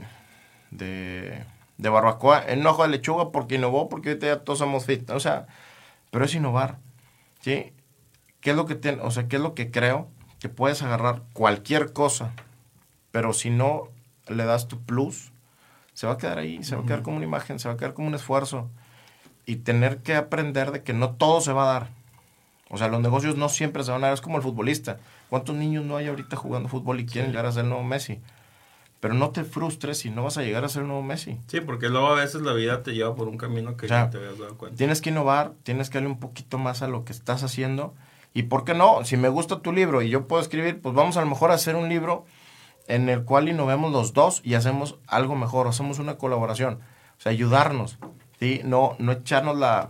[0.70, 1.44] de,
[1.78, 5.20] de, barbacoa en ojo de lechuga porque innovó, porque ahorita ya todos somos fit, o
[5.20, 5.46] sea,
[6.12, 6.78] pero es innovar,
[7.40, 7.72] ¿sí?
[8.42, 10.08] ¿Qué es lo que tiene, o sea, qué es lo que creo?
[10.38, 12.34] Que puedes agarrar cualquier cosa,
[13.10, 13.88] pero si no
[14.28, 15.32] le das tu plus,
[15.94, 17.76] se va a quedar ahí, se va a quedar como una imagen, se va a
[17.78, 18.70] quedar como un esfuerzo.
[19.46, 21.88] Y tener que aprender de que no todo se va a dar.
[22.68, 24.98] O sea, los negocios no siempre se van a dar, es como el futbolista.
[25.30, 28.20] ¿Cuántos niños no hay ahorita jugando fútbol y quieren llegar a ser el nuevo Messi?
[29.02, 31.36] Pero no te frustres si no vas a llegar a ser el nuevo Messi.
[31.48, 34.18] Sí, porque luego a veces la vida te lleva por un camino que no te
[34.18, 34.78] habías dado cuenta.
[34.78, 37.94] Tienes que innovar, tienes que darle un poquito más a lo que estás haciendo.
[38.32, 41.16] Y por qué no, si me gusta tu libro y yo puedo escribir, pues vamos
[41.16, 42.26] a lo mejor a hacer un libro
[42.86, 46.74] en el cual innovemos los dos y hacemos algo mejor, hacemos una colaboración,
[47.18, 47.98] o sea, ayudarnos,
[48.38, 48.60] ¿sí?
[48.62, 49.88] No, no echarnos la,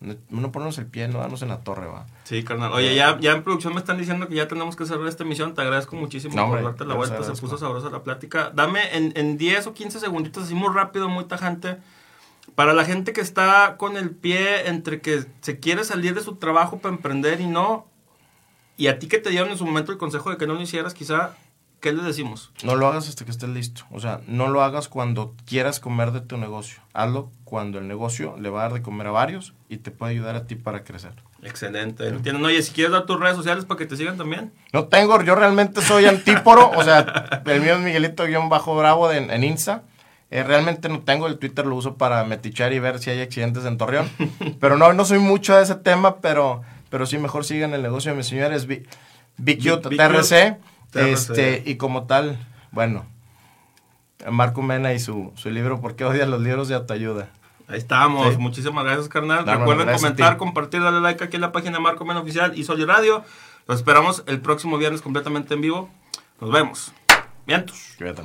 [0.00, 2.06] no ponernos el pie, no darnos en la torre, va.
[2.24, 2.72] Sí, carnal.
[2.72, 5.54] Oye, ya, ya en producción me están diciendo que ya tenemos que cerrar esta emisión.
[5.54, 7.22] Te agradezco muchísimo por darte la vuelta.
[7.22, 8.50] Se puso sabrosa la plática.
[8.54, 11.78] Dame en, en 10 o 15 segunditos, así muy rápido, muy tajante.
[12.54, 16.36] Para la gente que está con el pie entre que se quiere salir de su
[16.36, 17.86] trabajo para emprender y no,
[18.76, 20.60] y a ti que te dieron en su momento el consejo de que no lo
[20.60, 21.34] hicieras, quizá
[21.80, 22.52] ¿qué le decimos?
[22.64, 23.82] No lo hagas hasta que estés listo.
[23.90, 26.80] O sea, no lo hagas cuando quieras comer de tu negocio.
[26.92, 30.12] Hazlo cuando el negocio le va a dar de comer a varios y te puede
[30.12, 31.12] ayudar a ti para crecer.
[31.42, 32.08] Excelente.
[32.08, 32.44] ¿Entienden?
[32.44, 34.52] Oye, si quieres dar tus redes sociales para que te sigan también.
[34.72, 36.70] No tengo, yo realmente soy antíporo.
[36.70, 39.82] o sea, el mío es Miguelito-Bravo en, en Insta.
[40.30, 43.64] Eh, realmente no tengo, el Twitter lo uso para metichar y ver si hay accidentes
[43.64, 44.10] en Torreón.
[44.60, 48.10] pero no, no soy mucho de ese tema, pero, pero sí mejor sigan el negocio
[48.10, 48.66] de mis señores.
[49.36, 50.56] TRC.
[50.96, 52.38] Este, y como tal,
[52.72, 53.06] bueno,
[54.30, 57.28] Marco Mena y su, su libro ¿Por qué odias los libros de autoayuda?
[57.68, 58.38] Ahí estamos.
[58.38, 59.46] Muchísimas gracias, carnal.
[59.46, 62.86] Recuerden comentar, compartir, darle like aquí en la página de Marco Mena Oficial y Sol
[62.86, 63.24] Radio.
[63.66, 65.90] Los esperamos el próximo viernes completamente en vivo.
[66.40, 66.92] Nos vemos.
[67.46, 67.94] Vientos.
[67.98, 68.22] Cuídate,